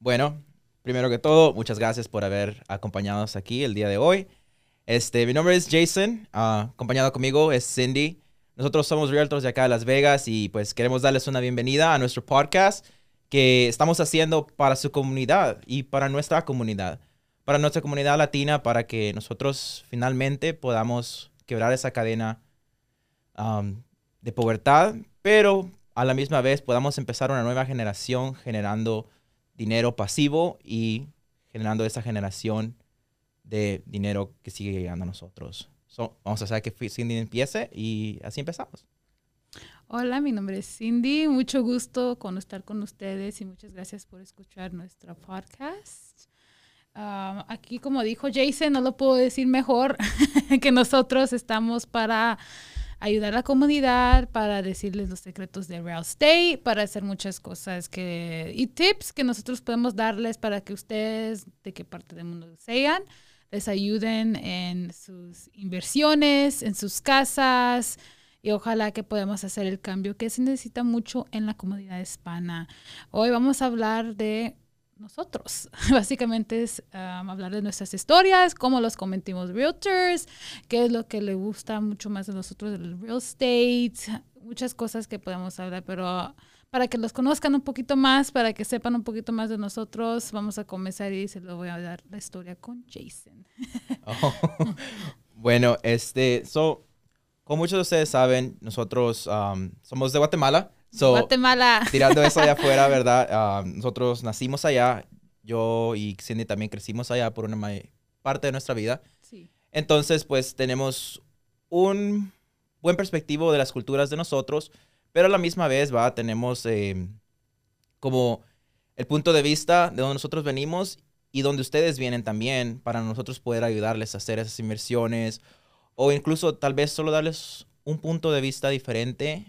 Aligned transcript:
Bueno, 0.00 0.44
primero 0.82 1.10
que 1.10 1.18
todo, 1.18 1.52
muchas 1.54 1.80
gracias 1.80 2.06
por 2.06 2.24
haber 2.24 2.62
acompañado 2.68 3.26
aquí 3.34 3.64
el 3.64 3.74
día 3.74 3.88
de 3.88 3.98
hoy. 3.98 4.28
Este, 4.86 5.26
mi 5.26 5.34
nombre 5.34 5.56
es 5.56 5.68
Jason, 5.68 6.28
ah, 6.32 6.68
acompañado 6.72 7.12
conmigo 7.12 7.50
es 7.50 7.66
Cindy. 7.66 8.22
Nosotros 8.54 8.86
somos 8.86 9.10
realtors 9.10 9.42
de 9.42 9.48
acá 9.48 9.64
de 9.64 9.70
Las 9.70 9.84
Vegas 9.84 10.28
y 10.28 10.50
pues 10.50 10.72
queremos 10.72 11.02
darles 11.02 11.26
una 11.26 11.40
bienvenida 11.40 11.94
a 11.94 11.98
nuestro 11.98 12.24
podcast 12.24 12.86
que 13.28 13.66
estamos 13.66 13.98
haciendo 13.98 14.46
para 14.46 14.76
su 14.76 14.92
comunidad 14.92 15.60
y 15.66 15.82
para 15.82 16.08
nuestra 16.08 16.44
comunidad, 16.44 17.00
para 17.44 17.58
nuestra 17.58 17.82
comunidad 17.82 18.16
latina, 18.16 18.62
para 18.62 18.86
que 18.86 19.12
nosotros 19.14 19.84
finalmente 19.88 20.54
podamos 20.54 21.32
quebrar 21.44 21.72
esa 21.72 21.90
cadena 21.90 22.40
de 24.20 24.32
pubertad, 24.32 24.94
pero 25.22 25.68
a 25.96 26.04
la 26.04 26.14
misma 26.14 26.40
vez 26.40 26.62
podamos 26.62 26.98
empezar 26.98 27.32
una 27.32 27.42
nueva 27.42 27.66
generación 27.66 28.36
generando 28.36 29.08
dinero 29.58 29.96
pasivo 29.96 30.58
y 30.62 31.08
generando 31.52 31.84
esa 31.84 32.00
generación 32.00 32.76
de 33.42 33.82
dinero 33.86 34.32
que 34.42 34.50
sigue 34.50 34.72
llegando 34.72 35.02
a 35.02 35.06
nosotros. 35.06 35.68
vamos 36.24 36.40
a 36.40 36.44
hacer 36.44 36.62
que 36.62 36.88
Cindy 36.88 37.16
empiece 37.16 37.68
y 37.72 38.20
así 38.22 38.40
empezamos. 38.40 38.86
Hola, 39.88 40.20
mi 40.20 40.32
nombre 40.32 40.58
es 40.58 40.66
Cindy. 40.66 41.26
Mucho 41.28 41.62
gusto 41.62 42.18
con 42.18 42.38
estar 42.38 42.62
con 42.62 42.82
ustedes 42.82 43.40
y 43.40 43.46
muchas 43.46 43.72
gracias 43.72 44.06
por 44.06 44.20
escuchar 44.20 44.72
nuestro 44.72 45.16
podcast. 45.16 46.28
Ah, 46.94 47.44
aquí, 47.48 47.78
como 47.78 48.02
dijo 48.02 48.28
Jason, 48.32 48.74
no 48.74 48.80
lo 48.80 48.96
puedo 48.96 49.14
decir 49.14 49.46
mejor 49.46 49.96
que 50.62 50.70
nosotros 50.70 51.32
estamos 51.32 51.86
para 51.86 52.38
ayudar 53.00 53.32
a 53.34 53.38
la 53.38 53.42
comunidad, 53.42 54.28
para 54.30 54.62
decirles 54.62 55.08
los 55.08 55.20
secretos 55.20 55.68
de 55.68 55.80
real 55.80 56.02
estate, 56.02 56.60
para 56.62 56.82
hacer 56.82 57.02
muchas 57.02 57.40
cosas 57.40 57.88
que 57.88 58.52
y 58.54 58.66
tips 58.66 59.12
que 59.12 59.24
nosotros 59.24 59.60
podemos 59.60 59.94
darles 59.94 60.38
para 60.38 60.60
que 60.60 60.72
ustedes, 60.72 61.46
de 61.62 61.72
qué 61.72 61.84
parte 61.84 62.16
del 62.16 62.24
mundo 62.24 62.48
sean, 62.58 63.02
les 63.50 63.68
ayuden 63.68 64.36
en 64.36 64.92
sus 64.92 65.50
inversiones, 65.54 66.62
en 66.62 66.74
sus 66.74 67.00
casas 67.00 67.98
y 68.42 68.50
ojalá 68.50 68.92
que 68.92 69.02
podamos 69.02 69.44
hacer 69.44 69.66
el 69.66 69.80
cambio 69.80 70.16
que 70.16 70.30
se 70.30 70.42
necesita 70.42 70.82
mucho 70.82 71.26
en 71.32 71.46
la 71.46 71.54
comunidad 71.54 72.00
hispana. 72.00 72.68
Hoy 73.10 73.30
vamos 73.30 73.62
a 73.62 73.66
hablar 73.66 74.16
de 74.16 74.56
nosotros. 75.00 75.68
Básicamente 75.90 76.62
es 76.62 76.82
um, 76.92 77.30
hablar 77.30 77.52
de 77.52 77.62
nuestras 77.62 77.94
historias, 77.94 78.54
cómo 78.54 78.80
los 78.80 78.96
cometimos 78.96 79.50
realtors, 79.50 80.26
qué 80.68 80.84
es 80.84 80.92
lo 80.92 81.06
que 81.06 81.20
le 81.20 81.34
gusta 81.34 81.80
mucho 81.80 82.10
más 82.10 82.26
de 82.26 82.34
nosotros 82.34 82.72
del 82.72 83.00
real 83.00 83.18
estate, 83.18 84.22
muchas 84.42 84.74
cosas 84.74 85.06
que 85.06 85.18
podemos 85.18 85.58
hablar, 85.60 85.84
pero 85.84 86.34
para 86.70 86.88
que 86.88 86.98
los 86.98 87.12
conozcan 87.12 87.54
un 87.54 87.62
poquito 87.62 87.96
más, 87.96 88.30
para 88.30 88.52
que 88.52 88.64
sepan 88.64 88.94
un 88.94 89.02
poquito 89.02 89.32
más 89.32 89.48
de 89.48 89.58
nosotros, 89.58 90.30
vamos 90.32 90.58
a 90.58 90.64
comenzar 90.64 91.12
y 91.12 91.28
se 91.28 91.40
lo 91.40 91.56
voy 91.56 91.68
a 91.68 91.80
dar 91.80 92.02
la 92.10 92.18
historia 92.18 92.56
con 92.56 92.84
Jason. 92.88 93.46
Oh, 94.10 94.34
bueno, 95.34 95.76
este, 95.82 96.42
so, 96.46 96.86
como 97.44 97.58
muchos 97.58 97.76
de 97.76 97.82
ustedes 97.82 98.08
saben, 98.08 98.56
nosotros 98.60 99.26
um, 99.26 99.70
somos 99.82 100.12
de 100.12 100.18
Guatemala. 100.18 100.70
Guatemala. 100.92 101.86
Tirando 101.90 102.22
eso 102.22 102.40
allá 102.40 102.52
afuera, 102.52 102.88
¿verdad? 102.88 103.62
Um, 103.62 103.76
nosotros 103.76 104.22
nacimos 104.22 104.64
allá. 104.64 105.06
Yo 105.42 105.94
y 105.96 106.16
Cindy 106.20 106.44
también 106.44 106.68
crecimos 106.68 107.10
allá 107.10 107.32
por 107.32 107.44
una 107.44 107.56
parte 108.22 108.48
de 108.48 108.52
nuestra 108.52 108.74
vida. 108.74 109.00
Sí. 109.20 109.50
Entonces, 109.72 110.24
pues 110.24 110.54
tenemos 110.54 111.22
un 111.70 112.32
buen 112.82 112.96
perspectivo 112.96 113.50
de 113.52 113.58
las 113.58 113.72
culturas 113.72 114.10
de 114.10 114.16
nosotros 114.16 114.70
pero 115.12 115.26
a 115.26 115.30
la 115.30 115.38
misma 115.38 115.68
vez, 115.68 115.94
va, 115.94 116.14
tenemos 116.14 116.64
eh, 116.66 117.08
como 118.00 118.42
el 118.96 119.06
punto 119.06 119.32
de 119.32 119.42
vista 119.42 119.90
de 119.90 120.02
donde 120.02 120.14
nosotros 120.14 120.44
venimos 120.44 120.98
y 121.32 121.42
donde 121.42 121.62
ustedes 121.62 121.98
vienen 121.98 122.24
también 122.24 122.80
para 122.80 123.02
nosotros 123.02 123.40
poder 123.40 123.64
ayudarles 123.64 124.14
a 124.14 124.18
hacer 124.18 124.38
esas 124.38 124.58
inversiones 124.60 125.40
o 125.94 126.12
incluso 126.12 126.54
tal 126.54 126.74
vez 126.74 126.92
solo 126.92 127.10
darles 127.10 127.66
un 127.84 127.98
punto 127.98 128.32
de 128.32 128.40
vista 128.40 128.68
diferente 128.68 129.44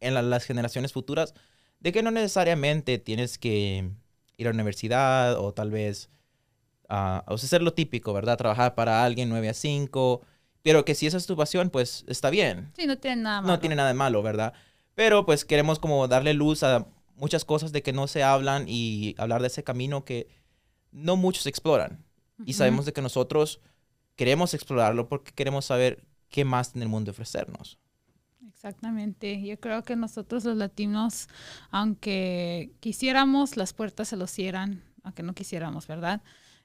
en 0.00 0.14
las 0.14 0.44
generaciones 0.44 0.92
futuras 0.92 1.34
de 1.80 1.92
que 1.92 2.02
no 2.02 2.10
necesariamente 2.10 2.98
tienes 2.98 3.38
que 3.38 3.90
ir 4.36 4.46
a 4.46 4.50
la 4.50 4.54
universidad 4.54 5.38
o 5.38 5.52
tal 5.52 5.70
vez 5.70 6.10
uh, 6.88 7.20
o 7.26 7.38
sea, 7.38 7.46
hacer 7.46 7.62
lo 7.62 7.74
típico, 7.74 8.12
¿verdad? 8.12 8.36
Trabajar 8.36 8.74
para 8.74 9.04
alguien 9.04 9.28
9 9.28 9.48
a 9.48 9.54
5 9.54 10.22
pero 10.62 10.84
que 10.84 10.94
si 10.94 11.06
esa 11.06 11.16
es 11.16 11.26
tu 11.26 11.36
pasión, 11.36 11.70
pues 11.70 12.04
está 12.08 12.30
bien. 12.30 12.70
Sí, 12.76 12.86
no 12.86 12.98
tiene 12.98 13.22
nada 13.22 13.40
malo. 13.40 13.54
No 13.54 13.60
tiene 13.60 13.76
nada 13.76 13.88
de 13.88 13.94
malo, 13.94 14.22
¿verdad? 14.22 14.52
Pero 14.94 15.24
pues 15.24 15.44
queremos 15.44 15.78
como 15.78 16.08
darle 16.08 16.34
luz 16.34 16.62
a 16.62 16.86
muchas 17.16 17.44
cosas 17.44 17.72
de 17.72 17.82
que 17.82 17.92
no 17.92 18.06
se 18.06 18.22
hablan 18.22 18.66
y 18.68 19.14
hablar 19.18 19.40
de 19.40 19.46
ese 19.46 19.64
camino 19.64 20.04
que 20.04 20.28
no 20.92 21.16
muchos 21.16 21.46
exploran. 21.46 22.04
Y 22.44 22.52
sabemos 22.52 22.84
de 22.84 22.92
que 22.92 23.02
nosotros 23.02 23.60
queremos 24.14 24.54
explorarlo 24.54 25.08
porque 25.08 25.32
queremos 25.32 25.64
saber 25.64 26.04
qué 26.28 26.44
más 26.44 26.72
tiene 26.72 26.84
el 26.84 26.90
mundo 26.90 27.10
ofrecernos. 27.10 27.78
Exactamente. 28.58 29.40
Yo 29.40 29.60
creo 29.60 29.84
que 29.84 29.94
nosotros 29.94 30.44
los 30.44 30.56
latinos, 30.56 31.28
aunque 31.70 32.72
quisiéramos, 32.80 33.56
las 33.56 33.72
puertas 33.72 34.08
se 34.08 34.16
lo 34.16 34.26
cierran, 34.26 34.82
aunque 35.04 35.22
no 35.22 35.32
quisiéramos, 35.32 35.86
¿verdad? 35.86 36.22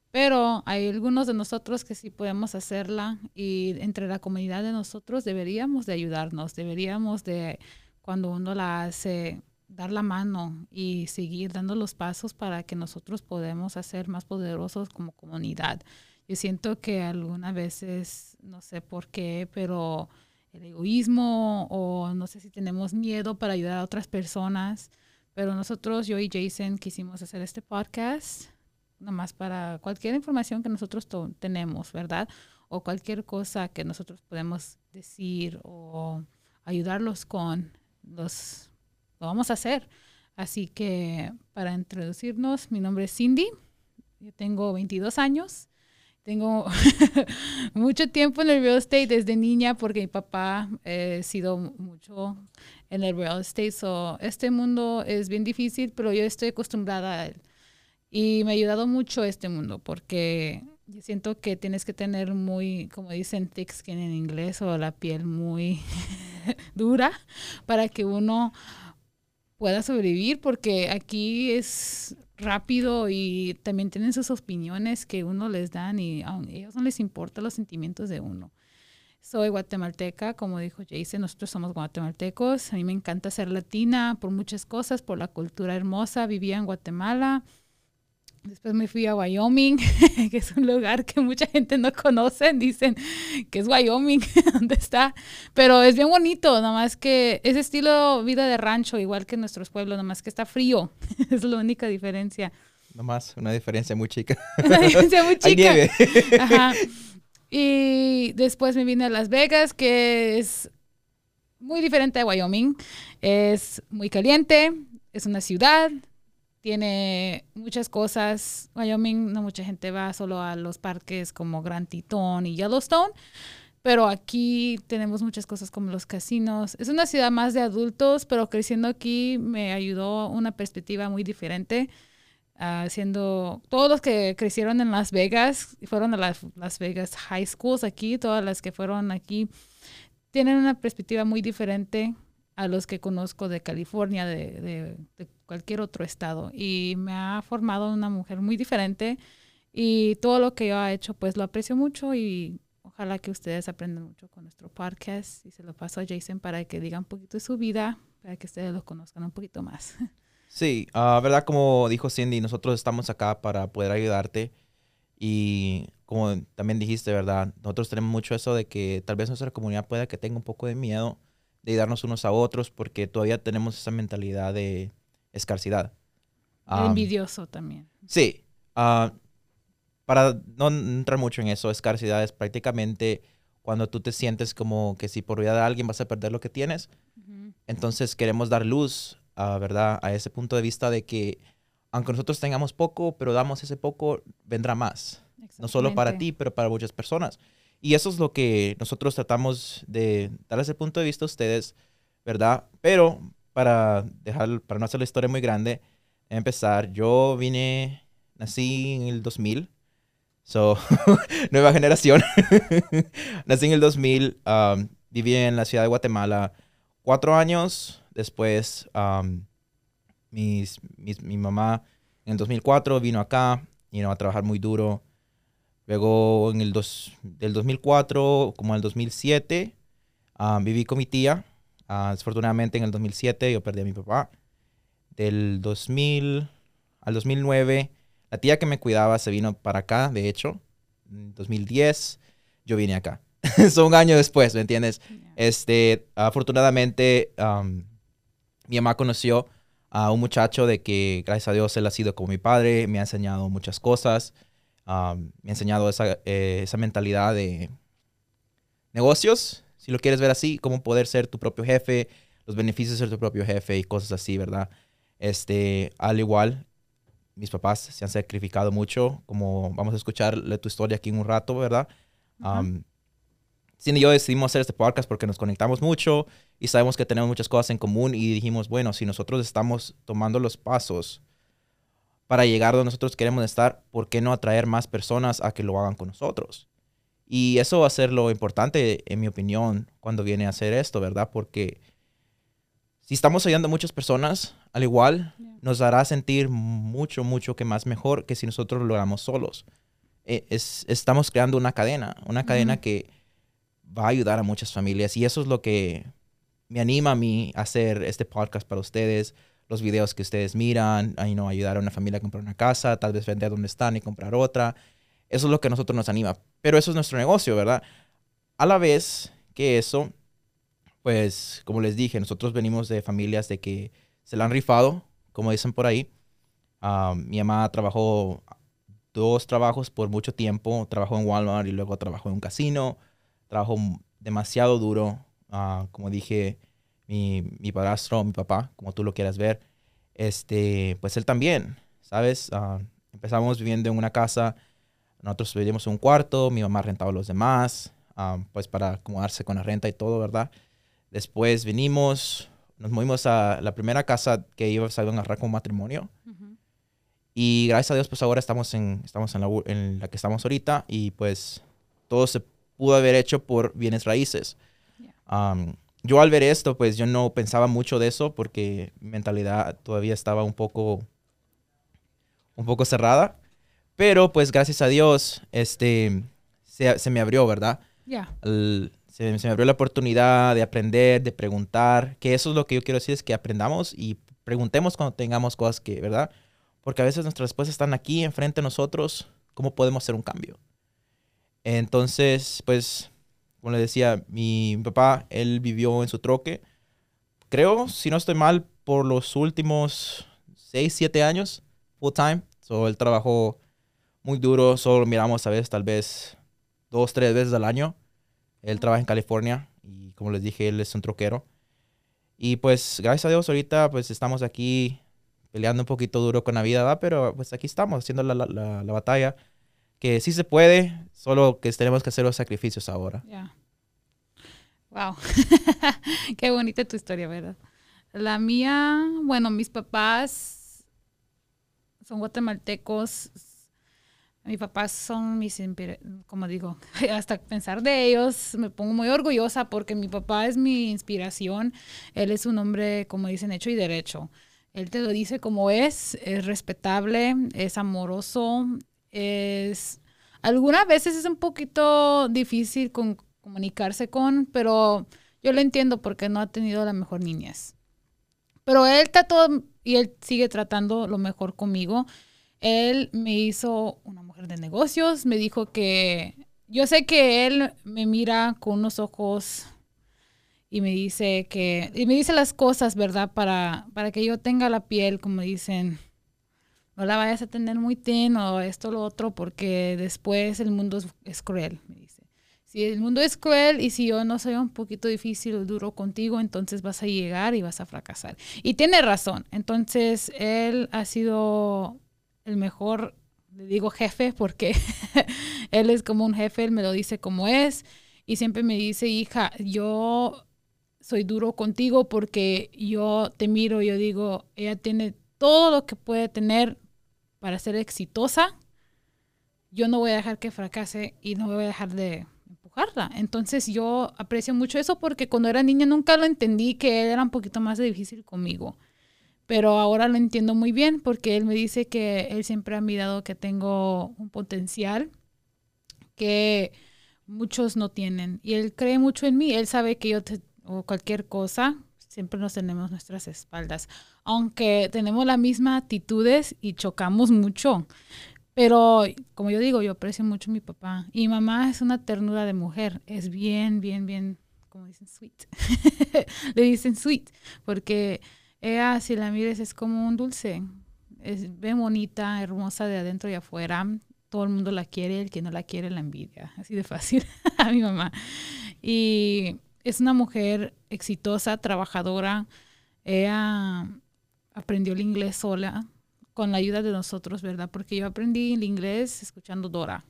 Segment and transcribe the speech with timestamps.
[0.10, 5.24] Pero hay algunos de nosotros que sí podemos hacerla y entre la comunidad de nosotros
[5.24, 7.60] deberíamos de ayudarnos, deberíamos de,
[8.02, 13.22] cuando uno la hace, dar la mano y seguir dando los pasos para que nosotros
[13.22, 15.80] podamos hacer más poderosos como comunidad.
[16.28, 20.10] Yo siento que algunas veces, no sé por qué, pero
[20.54, 24.90] el egoísmo o no sé si tenemos miedo para ayudar a otras personas,
[25.34, 28.46] pero nosotros, yo y Jason, quisimos hacer este podcast
[29.00, 31.08] más para cualquier información que nosotros
[31.40, 32.30] tenemos, ¿verdad?
[32.70, 36.24] O cualquier cosa que nosotros podemos decir o
[36.64, 38.70] ayudarlos con, los,
[39.20, 39.90] lo vamos a hacer.
[40.36, 43.48] Así que para introducirnos, mi nombre es Cindy,
[44.20, 45.70] yo tengo 22 años,
[46.24, 46.66] tengo
[47.74, 52.38] mucho tiempo en el real estate desde niña porque mi papá eh, ha sido mucho
[52.90, 53.72] en el real estate.
[53.72, 57.42] So, este mundo es bien difícil, pero yo estoy acostumbrada a él.
[58.10, 62.88] Y me ha ayudado mucho este mundo porque yo siento que tienes que tener muy,
[62.90, 65.82] como dicen, thick skin en inglés o la piel muy
[66.76, 67.12] dura
[67.66, 68.54] para que uno
[69.58, 76.00] pueda sobrevivir porque aquí es rápido y también tienen sus opiniones que uno les dan
[76.00, 78.52] y a ellos no les importa los sentimientos de uno.
[79.22, 82.74] Soy guatemalteca, como dijo Jason, nosotros somos guatemaltecos.
[82.74, 86.28] A mí me encanta ser latina por muchas cosas, por la cultura hermosa.
[86.28, 87.46] Vivía en Guatemala
[88.44, 89.78] Después me fui a Wyoming,
[90.32, 92.52] que es un lugar que mucha gente no conoce.
[92.54, 92.96] Dicen
[93.50, 94.22] que es Wyoming,
[94.54, 95.16] donde está.
[95.54, 99.42] Pero es bien bonito, nada más que es estilo vida de rancho, igual que en
[99.42, 100.92] nuestros pueblos, nada más que está frío.
[101.32, 102.52] es la única diferencia.
[102.94, 104.38] Nada más, una diferencia muy chica.
[104.64, 105.48] Una diferencia muy chica.
[105.48, 105.92] Hay nieve.
[106.40, 106.74] Ajá.
[107.50, 110.70] Y después me vine a Las Vegas, que es
[111.60, 112.76] muy diferente de Wyoming.
[113.22, 114.74] Es muy caliente,
[115.14, 115.92] es una ciudad,
[116.64, 118.72] tiene muchas cosas.
[118.74, 123.12] Wyoming, no mucha gente va solo a los parques como Grand Teton y Yellowstone,
[123.82, 126.76] pero aquí tenemos muchas cosas como los casinos.
[126.80, 131.90] Es una ciudad más de adultos, pero creciendo aquí me ayudó una perspectiva muy diferente.
[132.56, 137.84] Haciendo todos los que crecieron en Las Vegas, fueron a las Las Vegas High Schools
[137.84, 139.50] aquí, todas las que fueron aquí,
[140.32, 142.16] tienen una perspectiva muy diferente
[142.56, 146.52] a los que conozco de California, de, de cualquier otro estado.
[146.54, 149.18] Y me ha formado una mujer muy diferente
[149.72, 153.68] y todo lo que yo he hecho, pues lo aprecio mucho y ojalá que ustedes
[153.68, 157.06] aprendan mucho con nuestro podcast y se lo paso a Jason para que diga un
[157.06, 159.96] poquito de su vida, para que ustedes lo conozcan un poquito más.
[160.48, 164.54] Sí, uh, verdad, como dijo Cindy, nosotros estamos acá para poder ayudarte
[165.18, 169.88] y como también dijiste, verdad, nosotros tenemos mucho eso de que tal vez nuestra comunidad
[169.88, 171.18] pueda que tenga un poco de miedo
[171.64, 174.92] de ayudarnos unos a otros porque todavía tenemos esa mentalidad de
[175.32, 175.94] escasidad.
[176.68, 177.90] envidioso también.
[178.08, 178.44] Sí.
[178.76, 179.10] Uh,
[180.06, 183.22] para no entrar mucho en eso, escasidad es prácticamente
[183.62, 186.40] cuando tú te sientes como que si por vida de alguien vas a perder lo
[186.40, 186.90] que tienes.
[187.66, 190.00] Entonces queremos dar luz, a ¿verdad?
[190.02, 191.40] A ese punto de vista de que
[191.92, 195.24] aunque nosotros tengamos poco, pero damos ese poco, vendrá más.
[195.60, 197.40] No solo para ti, pero para muchas personas.
[197.84, 201.76] Y eso es lo que nosotros tratamos de dar ese punto de vista a ustedes,
[202.24, 202.64] ¿verdad?
[202.80, 203.20] Pero
[203.52, 205.82] para dejar, para no hacer la historia muy grande,
[206.30, 208.02] empezar, yo vine,
[208.36, 209.70] nací en el 2000
[210.44, 210.78] So,
[211.52, 212.22] nueva generación.
[213.46, 216.54] Nací en el 2000, um, viví en la ciudad de Guatemala
[217.02, 218.04] cuatro años.
[218.12, 219.46] Después, um,
[220.32, 221.84] mis, mi mamá
[222.26, 225.02] en el 2004 vino acá, vino a trabajar muy duro.
[225.86, 229.76] Luego, en el dos, del 2004 como el 2007,
[230.40, 231.46] um, viví con mi tía.
[231.90, 234.30] Uh, desafortunadamente, en el 2007 yo perdí a mi papá.
[235.16, 236.50] Del 2000
[237.02, 237.92] al 2009
[238.34, 240.60] la tía que me cuidaba se vino para acá, de hecho,
[241.08, 242.20] en 2010
[242.66, 243.22] yo vine acá.
[243.70, 245.02] Son un año después, ¿me entiendes?
[245.36, 247.32] Este, afortunadamente,
[248.68, 249.46] mi mamá conoció
[249.92, 252.98] a un muchacho de que, gracias a Dios, él ha sido como mi padre, me
[252.98, 254.34] ha enseñado muchas cosas,
[254.86, 257.70] me ha enseñado esa, eh, esa mentalidad de
[258.92, 262.08] negocios, si lo quieres ver así, cómo poder ser tu propio jefe,
[262.46, 264.70] los beneficios de ser tu propio jefe y cosas así, ¿verdad?
[265.20, 266.66] Este, al igual,
[267.36, 271.26] mis papás se han sacrificado mucho, como vamos a escuchar tu historia aquí en un
[271.26, 271.88] rato, ¿verdad?
[272.40, 272.84] Uh
[273.86, 276.26] y yo decidimos hacer este podcast porque nos conectamos mucho
[276.60, 280.40] y sabemos que tenemos muchas cosas en común y dijimos, bueno, si nosotros estamos tomando
[280.40, 281.22] los pasos
[282.28, 285.80] para llegar donde nosotros queremos estar, ¿por qué no atraer más personas a que lo
[285.80, 286.70] hagan con nosotros?
[287.26, 291.00] Y eso va a ser lo importante, en mi opinión, cuando viene a hacer esto,
[291.00, 291.30] ¿verdad?
[291.32, 291.82] Porque
[293.02, 297.86] si estamos ayudando a muchas personas, al igual, nos hará sentir mucho, mucho que más
[297.86, 299.66] mejor que si nosotros lo hagamos solos.
[300.26, 303.10] Eh, es, estamos creando una cadena, una cadena que
[303.86, 306.06] va a ayudar a muchas familias y eso es lo que
[306.70, 309.36] me anima a mí a hacer este podcast para ustedes,
[309.68, 312.98] los videos que ustedes miran, a, no ayudar a una familia a comprar una casa,
[312.98, 314.76] tal vez vender donde están y comprar otra.
[315.30, 316.38] Eso es lo que a nosotros nos anima.
[316.62, 317.84] Pero eso es nuestro negocio, ¿verdad?
[318.58, 320.12] A la vez que eso,
[321.02, 323.92] pues, como les dije, nosotros venimos de familias de que
[324.24, 326.10] se la han rifado, como dicen por ahí.
[326.82, 328.44] Ah, mi mamá trabajó
[329.14, 330.88] dos trabajos por mucho tiempo.
[330.90, 332.98] Trabajó en Walmart y luego trabajó en un casino.
[333.48, 333.78] Trabajó
[334.20, 335.20] demasiado duro.
[335.50, 336.60] Ah, como dije,
[337.08, 339.62] mi, mi, padrastro, mi papá, como tú lo quieras ver,
[340.16, 342.50] este, pues él también, ¿sabes?
[342.52, 342.80] Ah,
[343.14, 344.56] empezamos viviendo en una casa.
[345.22, 346.50] Nosotros vivíamos en un cuarto.
[346.50, 347.94] Mi mamá rentaba a los demás,
[348.52, 350.52] pues para acomodarse con la renta y todo, ¿verdad?
[351.12, 356.10] Después vinimos, nos movimos a la primera casa que iba a agarrar como matrimonio.
[357.36, 360.46] Y gracias a Dios, pues ahora estamos en, estamos en la, en, la, que estamos
[360.46, 361.64] ahorita y pues
[362.08, 362.42] todo se
[362.78, 364.56] pudo haber hecho por bienes raíces.
[366.04, 370.14] Yo al ver esto, pues yo no pensaba mucho de eso porque mi mentalidad todavía
[370.14, 371.06] estaba un poco,
[372.56, 373.40] un poco cerrada.
[373.96, 376.24] Pero pues gracias a Dios, este,
[376.64, 377.80] se, se me abrió, ¿verdad?
[378.06, 378.36] Ya
[379.14, 382.82] se, me abrió la oportunidad de aprender, de preguntar, que eso es lo que yo
[382.82, 386.32] quiero decir, es que aprendamos y preguntemos cuando tengamos cosas que, ¿verdad?
[386.82, 390.58] Porque a veces nuestras respuestas están aquí enfrente de nosotros, ¿cómo podemos hacer un cambio?
[391.64, 393.12] Entonces, pues,
[393.64, 396.62] como le decía, mi papá, él vivió en su troque,
[397.48, 400.28] creo, si no estoy mal, por los últimos
[400.58, 401.64] 6, 7 años,
[401.98, 402.42] full time.
[402.60, 403.62] So, él trabajó
[404.22, 406.38] muy duro, solo miramos a veces, tal vez,
[406.90, 407.96] dos, tres veces al año.
[408.64, 411.46] Él trabaja en California y como les dije, él es un troquero.
[412.36, 415.00] Y pues gracias a Dios ahorita pues estamos aquí
[415.52, 417.00] peleando un poquito duro con la vida.
[417.00, 419.38] Pero pues aquí estamos haciendo la, la, la, batalla.
[420.04, 423.24] Que sí se puede, solo que tenemos que hacer los sacrificios ahora.
[423.26, 423.56] Ya.
[424.90, 425.16] Wow,
[426.38, 427.56] qué bonita tu historia, ¿verdad?
[428.12, 430.84] La mía, bueno, mis papás
[432.06, 433.32] son guatemaltecos.
[434.44, 435.62] Mis papás son mis,
[436.26, 436.78] como digo,
[437.10, 441.74] hasta pensar de ellos me pongo muy orgullosa porque mi papá es mi inspiración.
[442.14, 444.30] Él es un hombre, como dicen, hecho y derecho.
[444.74, 448.68] Él te lo dice como es, es respetable, es amoroso,
[449.14, 450.02] es...
[450.42, 455.08] Algunas veces es un poquito difícil comunicarse con, pero
[455.42, 457.76] yo lo entiendo porque no ha tenido la mejor niñez.
[458.66, 462.06] Pero él trató y él sigue tratando lo mejor conmigo.
[462.60, 466.36] Él me hizo una mujer de negocios, me dijo que
[466.68, 469.66] yo sé que él me mira con unos ojos
[470.70, 473.32] y me dice que y me dice las cosas, ¿verdad?
[473.34, 476.00] Para para que yo tenga la piel, como dicen,
[476.96, 480.98] no la vayas a tener muy ten o esto lo otro porque después el mundo
[480.98, 482.24] es, es cruel, me dice
[482.74, 485.92] si el mundo es cruel y si yo no soy un poquito difícil o duro
[485.92, 488.36] contigo, entonces vas a llegar y vas a fracasar.
[488.64, 489.46] Y tiene razón.
[489.52, 492.00] Entonces, él ha sido
[492.46, 493.14] el mejor,
[493.54, 494.76] le digo jefe, porque
[495.72, 497.86] él es como un jefe, él me lo dice como es.
[498.26, 500.48] Y siempre me dice, hija, yo
[501.00, 506.28] soy duro contigo porque yo te miro, yo digo, ella tiene todo lo que puede
[506.28, 506.80] tener
[507.44, 508.56] para ser exitosa.
[509.70, 512.26] Yo no voy a dejar que fracase y no voy a dejar de
[513.16, 517.22] entonces yo aprecio mucho eso porque cuando era niña nunca lo entendí que él era
[517.22, 518.78] un poquito más difícil conmigo.
[519.46, 523.24] Pero ahora lo entiendo muy bien porque él me dice que él siempre ha mirado
[523.24, 525.12] que tengo un potencial
[526.16, 526.72] que
[527.28, 528.40] muchos no tienen.
[528.42, 529.54] Y él cree mucho en mí.
[529.54, 530.20] Él sabe que yo
[530.66, 531.78] o cualquier cosa,
[532.14, 533.90] siempre nos tenemos nuestras espaldas.
[534.24, 537.88] Aunque tenemos las mismas actitudes y chocamos mucho.
[538.54, 539.04] Pero
[539.34, 541.08] como yo digo, yo aprecio mucho a mi papá.
[541.12, 543.02] Y mamá es una ternura de mujer.
[543.08, 544.38] Es bien, bien, bien,
[544.70, 545.48] como dicen, sweet.
[546.56, 547.32] Le dicen sweet,
[547.66, 548.22] porque
[548.62, 550.62] ella, si la mires, es como un dulce.
[551.24, 553.88] Es bien bonita, hermosa de adentro y afuera.
[554.30, 556.54] Todo el mundo la quiere, el que no la quiere la envidia.
[556.58, 557.26] Así de fácil
[557.58, 558.12] a mi mamá.
[558.84, 562.48] Y es una mujer exitosa, trabajadora.
[563.04, 563.88] Ella
[564.54, 565.86] aprendió el inglés sola
[566.34, 567.70] con la ayuda de nosotros, ¿verdad?
[567.70, 570.06] Porque yo aprendí el inglés escuchando Dora.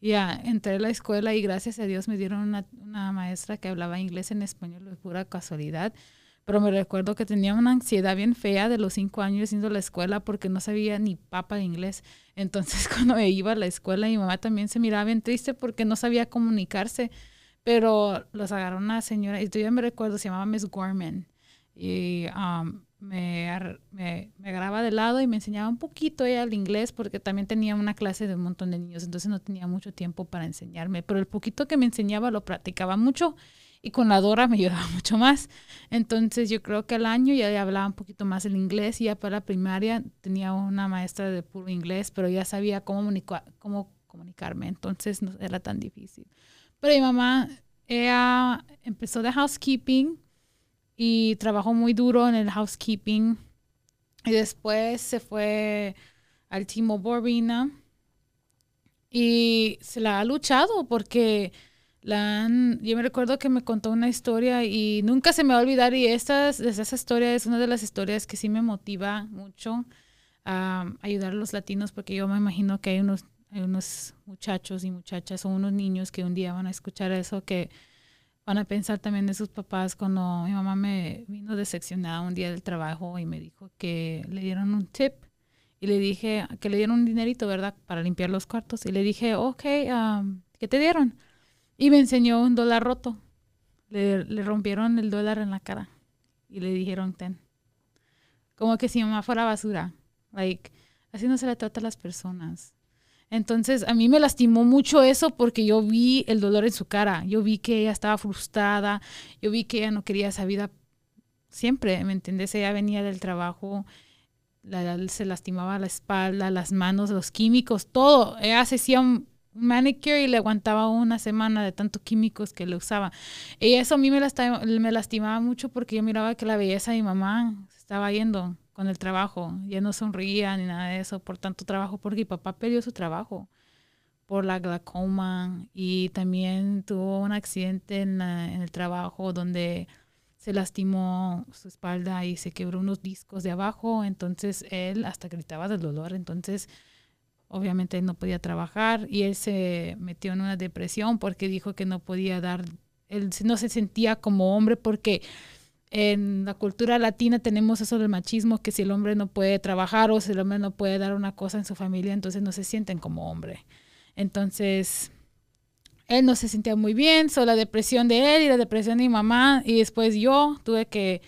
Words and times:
Ya, 0.00 0.38
entré 0.44 0.74
a 0.74 0.78
la 0.78 0.90
escuela 0.90 1.34
y 1.34 1.40
gracias 1.40 1.78
a 1.78 1.86
Dios 1.86 2.08
me 2.08 2.18
dieron 2.18 2.40
una, 2.40 2.66
una, 2.78 3.10
maestra 3.12 3.56
que 3.56 3.68
hablaba 3.68 3.98
inglés 3.98 4.30
en 4.30 4.42
español 4.42 4.84
de 4.84 4.96
pura 4.96 5.24
casualidad. 5.24 5.94
Pero 6.44 6.60
me 6.60 6.70
recuerdo 6.70 7.14
que 7.14 7.24
tenía 7.24 7.54
una 7.54 7.72
ansiedad 7.72 8.14
bien 8.14 8.34
fea 8.34 8.68
de 8.68 8.76
los 8.76 8.92
cinco 8.92 9.22
años 9.22 9.50
yendo 9.50 9.68
a 9.68 9.70
la 9.70 9.78
escuela 9.78 10.20
porque 10.20 10.50
no 10.50 10.60
sabía 10.60 10.98
ni 10.98 11.16
papa 11.16 11.56
de 11.56 11.62
inglés. 11.62 12.04
Entonces, 12.36 12.86
cuando 12.92 13.14
me 13.14 13.30
iba 13.30 13.52
a 13.52 13.56
la 13.56 13.64
escuela, 13.64 14.06
mi 14.08 14.18
mamá 14.18 14.36
también 14.36 14.68
se 14.68 14.78
miraba 14.78 15.04
bien 15.04 15.22
triste 15.22 15.54
porque 15.54 15.86
no 15.86 15.96
sabía 15.96 16.28
comunicarse. 16.28 17.10
Pero 17.64 18.26
los 18.32 18.52
agarró 18.52 18.76
una 18.76 19.00
señora, 19.00 19.42
y 19.42 19.48
todavía 19.48 19.70
me 19.70 19.82
recuerdo, 19.82 20.18
se 20.18 20.28
llamaba 20.28 20.46
Miss 20.46 20.66
Gorman. 20.66 21.26
Y 21.74 22.26
um, 22.36 22.82
me, 23.00 23.78
me, 23.90 24.32
grababa 24.38 24.82
de 24.82 24.90
lado 24.90 25.20
y 25.20 25.26
me 25.26 25.36
enseñaba 25.36 25.68
un 25.68 25.78
poquito 25.78 26.24
ella 26.24 26.42
el 26.42 26.54
inglés 26.54 26.92
porque 26.92 27.20
también 27.20 27.46
tenía 27.46 27.74
una 27.74 27.94
clase 27.94 28.26
de 28.26 28.34
un 28.34 28.42
montón 28.42 28.70
de 28.70 28.78
niños, 28.78 29.04
entonces 29.04 29.28
no 29.28 29.40
tenía 29.40 29.66
mucho 29.66 29.92
tiempo 29.92 30.24
para 30.24 30.46
enseñarme, 30.46 31.02
pero 31.02 31.20
el 31.20 31.26
poquito 31.26 31.68
que 31.68 31.76
me 31.76 31.86
enseñaba 31.86 32.30
lo 32.30 32.44
practicaba 32.44 32.96
mucho 32.96 33.36
y 33.82 33.90
con 33.90 34.08
la 34.08 34.20
Dora 34.20 34.48
me 34.48 34.56
ayudaba 34.56 34.86
mucho 34.94 35.18
más. 35.18 35.50
Entonces 35.90 36.48
yo 36.48 36.62
creo 36.62 36.86
que 36.86 36.94
al 36.94 37.06
año 37.06 37.34
ya 37.34 37.60
hablaba 37.60 37.86
un 37.86 37.92
poquito 37.92 38.24
más 38.24 38.46
el 38.46 38.56
inglés 38.56 39.00
y 39.00 39.04
ya 39.04 39.16
para 39.16 39.36
la 39.36 39.44
primaria 39.44 40.02
tenía 40.20 40.52
una 40.52 40.88
maestra 40.88 41.30
de 41.30 41.42
puro 41.42 41.68
inglés, 41.68 42.10
pero 42.10 42.28
ya 42.28 42.44
sabía 42.44 42.82
cómo, 42.82 43.10
cómo 43.58 43.92
comunicarme, 44.06 44.68
entonces 44.68 45.22
no 45.22 45.32
era 45.40 45.60
tan 45.60 45.80
difícil. 45.80 46.26
Pero 46.84 46.96
mi 46.96 47.00
mamá, 47.00 47.48
ella 47.86 48.62
empezó 48.82 49.22
de 49.22 49.32
housekeeping 49.32 50.20
y 50.98 51.34
trabajó 51.36 51.72
muy 51.72 51.94
duro 51.94 52.28
en 52.28 52.34
el 52.34 52.50
housekeeping. 52.50 53.38
Y 54.26 54.32
después 54.32 55.00
se 55.00 55.18
fue 55.18 55.96
al 56.50 56.66
Timo 56.66 56.98
Borina 56.98 57.70
y 59.08 59.78
se 59.80 60.00
la 60.00 60.20
ha 60.20 60.24
luchado 60.26 60.86
porque 60.86 61.54
la 62.02 62.50
yo 62.82 62.96
me 62.96 63.02
recuerdo 63.02 63.38
que 63.38 63.48
me 63.48 63.64
contó 63.64 63.90
una 63.90 64.10
historia 64.10 64.62
y 64.64 65.00
nunca 65.04 65.32
se 65.32 65.42
me 65.42 65.54
va 65.54 65.60
a 65.60 65.62
olvidar 65.62 65.94
y 65.94 66.06
esta, 66.06 66.50
esa 66.50 66.94
historia 66.94 67.34
es 67.34 67.46
una 67.46 67.58
de 67.58 67.66
las 67.66 67.82
historias 67.82 68.26
que 68.26 68.36
sí 68.36 68.50
me 68.50 68.60
motiva 68.60 69.24
mucho 69.30 69.86
a 70.44 70.92
ayudar 71.00 71.32
a 71.32 71.36
los 71.36 71.54
latinos 71.54 71.92
porque 71.92 72.14
yo 72.14 72.28
me 72.28 72.36
imagino 72.36 72.82
que 72.82 72.90
hay 72.90 73.00
unos, 73.00 73.24
hay 73.54 73.62
unos 73.62 74.14
muchachos 74.26 74.82
y 74.82 74.90
muchachas 74.90 75.44
o 75.44 75.48
unos 75.48 75.72
niños 75.72 76.10
que 76.10 76.24
un 76.24 76.34
día 76.34 76.52
van 76.52 76.66
a 76.66 76.70
escuchar 76.70 77.12
eso 77.12 77.44
que 77.44 77.70
van 78.44 78.58
a 78.58 78.64
pensar 78.64 78.98
también 78.98 79.26
de 79.26 79.34
sus 79.34 79.48
papás 79.48 79.94
cuando 79.94 80.42
mi 80.44 80.50
mamá 80.50 80.74
me 80.74 81.24
vino 81.28 81.54
decepcionada 81.54 82.20
un 82.20 82.34
día 82.34 82.50
del 82.50 82.64
trabajo 82.64 83.16
y 83.18 83.26
me 83.26 83.38
dijo 83.38 83.70
que 83.78 84.26
le 84.28 84.40
dieron 84.40 84.74
un 84.74 84.86
tip 84.86 85.12
y 85.78 85.86
le 85.86 86.00
dije 86.00 86.48
que 86.58 86.68
le 86.68 86.78
dieron 86.78 86.96
un 86.96 87.04
dinerito, 87.04 87.46
¿verdad? 87.46 87.76
Para 87.86 88.02
limpiar 88.02 88.28
los 88.28 88.46
cuartos 88.46 88.86
y 88.86 88.92
le 88.92 89.02
dije, 89.02 89.36
ok, 89.36 89.64
um, 89.86 90.42
¿qué 90.58 90.66
te 90.66 90.80
dieron? 90.80 91.16
Y 91.76 91.90
me 91.90 92.00
enseñó 92.00 92.42
un 92.42 92.56
dólar 92.56 92.82
roto. 92.82 93.20
Le, 93.88 94.24
le 94.24 94.42
rompieron 94.42 94.98
el 94.98 95.10
dólar 95.10 95.38
en 95.38 95.50
la 95.50 95.60
cara 95.60 95.90
y 96.48 96.58
le 96.60 96.72
dijeron, 96.72 97.12
ten. 97.12 97.38
Como 98.56 98.78
que 98.78 98.88
si 98.88 99.02
mamá 99.02 99.22
fuera 99.22 99.44
basura. 99.44 99.92
Like, 100.32 100.72
así 101.12 101.28
no 101.28 101.38
se 101.38 101.46
le 101.46 101.54
trata 101.54 101.80
a 101.80 101.82
las 101.82 101.96
personas. 101.96 102.74
Entonces 103.30 103.84
a 103.88 103.94
mí 103.94 104.08
me 104.08 104.20
lastimó 104.20 104.64
mucho 104.64 105.02
eso 105.02 105.30
porque 105.30 105.64
yo 105.64 105.82
vi 105.82 106.24
el 106.28 106.40
dolor 106.40 106.64
en 106.64 106.72
su 106.72 106.84
cara, 106.84 107.24
yo 107.26 107.42
vi 107.42 107.58
que 107.58 107.80
ella 107.80 107.90
estaba 107.90 108.18
frustrada, 108.18 109.02
yo 109.42 109.50
vi 109.50 109.64
que 109.64 109.78
ella 109.78 109.90
no 109.90 110.04
quería 110.04 110.28
esa 110.28 110.44
vida 110.44 110.70
siempre, 111.48 112.04
¿me 112.04 112.12
entiendes? 112.12 112.54
Ella 112.54 112.72
venía 112.72 113.02
del 113.02 113.20
trabajo, 113.20 113.86
se 115.08 115.24
lastimaba 115.24 115.78
la 115.78 115.86
espalda, 115.86 116.50
las 116.50 116.72
manos, 116.72 117.10
los 117.10 117.30
químicos, 117.30 117.86
todo. 117.86 118.36
Ella 118.38 118.64
se 118.64 118.76
hacía 118.76 119.00
un 119.00 119.28
manicure 119.52 120.22
y 120.22 120.26
le 120.26 120.38
aguantaba 120.38 120.88
una 120.88 121.18
semana 121.18 121.64
de 121.64 121.72
tantos 121.72 122.02
químicos 122.02 122.52
que 122.52 122.66
le 122.66 122.76
usaba. 122.76 123.12
Y 123.60 123.74
eso 123.74 123.94
a 123.94 123.98
mí 123.98 124.10
me 124.10 124.20
lastimaba, 124.20 124.64
me 124.64 124.92
lastimaba 124.92 125.40
mucho 125.40 125.68
porque 125.68 125.96
yo 125.96 126.02
miraba 126.02 126.34
que 126.34 126.46
la 126.46 126.56
belleza 126.56 126.90
de 126.90 126.98
mi 126.98 127.02
mamá 127.02 127.66
se 127.70 127.78
estaba 127.78 128.10
yendo 128.12 128.56
con 128.74 128.88
el 128.88 128.98
trabajo. 128.98 129.58
Ya 129.66 129.80
no 129.80 129.94
sonría 129.94 130.56
ni 130.58 130.66
nada 130.66 130.88
de 130.88 131.00
eso 131.00 131.20
por 131.20 131.38
tanto 131.38 131.64
trabajo, 131.64 131.96
porque 131.98 132.18
mi 132.22 132.24
papá 132.26 132.52
perdió 132.58 132.82
su 132.82 132.92
trabajo 132.92 133.48
por 134.26 134.44
la 134.44 134.58
glaucoma 134.58 135.66
y 135.72 136.10
también 136.10 136.82
tuvo 136.82 137.20
un 137.20 137.32
accidente 137.32 138.02
en, 138.02 138.20
en, 138.20 138.62
el 138.62 138.70
trabajo 138.70 139.32
donde 139.32 139.88
se 140.36 140.52
lastimó 140.52 141.46
su 141.52 141.68
espalda 141.68 142.24
y 142.24 142.36
se 142.36 142.50
quebró 142.50 142.80
unos 142.80 143.02
discos 143.02 143.42
de 143.42 143.50
abajo, 143.50 144.04
entonces 144.04 144.64
él 144.70 145.04
hasta 145.04 145.28
gritaba 145.28 145.68
del 145.68 145.80
dolor, 145.80 146.14
entonces 146.14 146.68
obviamente 147.48 148.00
no 148.02 148.14
podía 148.14 148.38
trabajar 148.38 149.06
y 149.08 149.22
él 149.22 149.34
se 149.34 149.96
metió 149.98 150.32
en 150.32 150.40
una 150.40 150.56
depresión 150.56 151.18
porque 151.18 151.48
dijo 151.48 151.74
que 151.74 151.86
no 151.86 151.98
podía 152.00 152.40
dar 152.40 152.64
él 153.08 153.30
no 153.44 153.56
se 153.56 153.68
sentía 153.68 154.16
como 154.16 154.56
hombre 154.56 154.76
porque 154.76 155.22
en 155.90 156.44
la 156.44 156.54
cultura 156.54 156.98
latina 156.98 157.38
tenemos 157.38 157.80
eso 157.80 157.98
del 157.98 158.08
machismo, 158.08 158.62
que 158.62 158.72
si 158.72 158.82
el 158.82 158.90
hombre 158.90 159.14
no 159.14 159.28
puede 159.28 159.58
trabajar 159.58 160.10
o 160.10 160.20
si 160.20 160.32
el 160.32 160.40
hombre 160.40 160.58
no 160.58 160.72
puede 160.72 160.98
dar 160.98 161.14
una 161.14 161.36
cosa 161.36 161.58
en 161.58 161.64
su 161.64 161.74
familia, 161.74 162.12
entonces 162.12 162.42
no 162.42 162.52
se 162.52 162.64
sienten 162.64 162.98
como 162.98 163.30
hombre. 163.30 163.64
Entonces, 164.16 165.12
él 166.08 166.26
no 166.26 166.34
se 166.34 166.48
sentía 166.48 166.76
muy 166.76 166.94
bien, 166.94 167.30
solo 167.30 167.46
la 167.46 167.56
depresión 167.56 168.08
de 168.08 168.36
él 168.36 168.42
y 168.42 168.48
la 168.48 168.56
depresión 168.56 168.98
de 168.98 169.04
mi 169.04 169.08
mamá, 169.08 169.62
y 169.64 169.78
después 169.78 170.14
yo 170.16 170.58
tuve 170.64 170.86
que, 170.86 171.22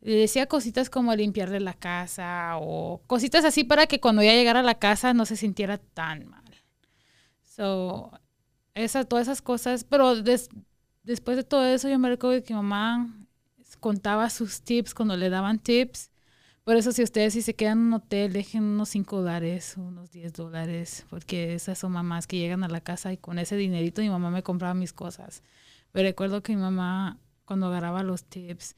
le 0.00 0.14
decía 0.14 0.46
cositas 0.46 0.88
como 0.88 1.14
limpiarle 1.14 1.60
la 1.60 1.74
casa 1.74 2.56
o 2.58 3.02
cositas 3.06 3.44
así 3.44 3.64
para 3.64 3.86
que 3.86 4.00
cuando 4.00 4.22
ya 4.22 4.32
llegara 4.32 4.60
a 4.60 4.62
la 4.62 4.78
casa 4.78 5.12
no 5.12 5.26
se 5.26 5.36
sintiera 5.36 5.78
tan 5.78 6.26
mal. 6.26 6.44
So, 7.44 8.10
esa, 8.74 9.04
todas 9.04 9.28
esas 9.28 9.42
cosas, 9.42 9.84
pero 9.84 10.14
después 11.02 11.36
de 11.36 11.44
todo 11.44 11.66
eso 11.66 11.88
yo 11.88 11.98
me 11.98 12.08
recuerdo 12.08 12.42
que 12.42 12.54
mi 12.54 12.56
mamá 12.56 13.14
contaba 13.80 14.30
sus 14.30 14.62
tips 14.62 14.94
cuando 14.94 15.16
le 15.16 15.30
daban 15.30 15.58
tips. 15.58 16.10
Por 16.64 16.76
eso 16.76 16.92
si 16.92 17.02
ustedes 17.02 17.32
si 17.32 17.42
se 17.42 17.54
quedan 17.54 17.78
en 17.78 17.84
un 17.86 17.94
hotel, 17.94 18.32
dejen 18.32 18.62
unos 18.62 18.90
5 18.90 19.22
dólares, 19.22 19.74
unos 19.76 20.10
10 20.12 20.32
dólares, 20.34 21.06
porque 21.10 21.54
esas 21.54 21.78
son 21.78 21.92
mamás 21.92 22.26
que 22.26 22.38
llegan 22.38 22.62
a 22.62 22.68
la 22.68 22.80
casa 22.80 23.12
y 23.12 23.16
con 23.16 23.38
ese 23.38 23.56
dinerito 23.56 24.02
mi 24.02 24.10
mamá 24.10 24.30
me 24.30 24.42
compraba 24.42 24.74
mis 24.74 24.92
cosas. 24.92 25.42
Pero 25.92 26.06
recuerdo 26.06 26.42
que 26.42 26.54
mi 26.54 26.60
mamá 26.60 27.18
cuando 27.44 27.66
agarraba 27.66 28.04
los 28.04 28.24
tips, 28.24 28.76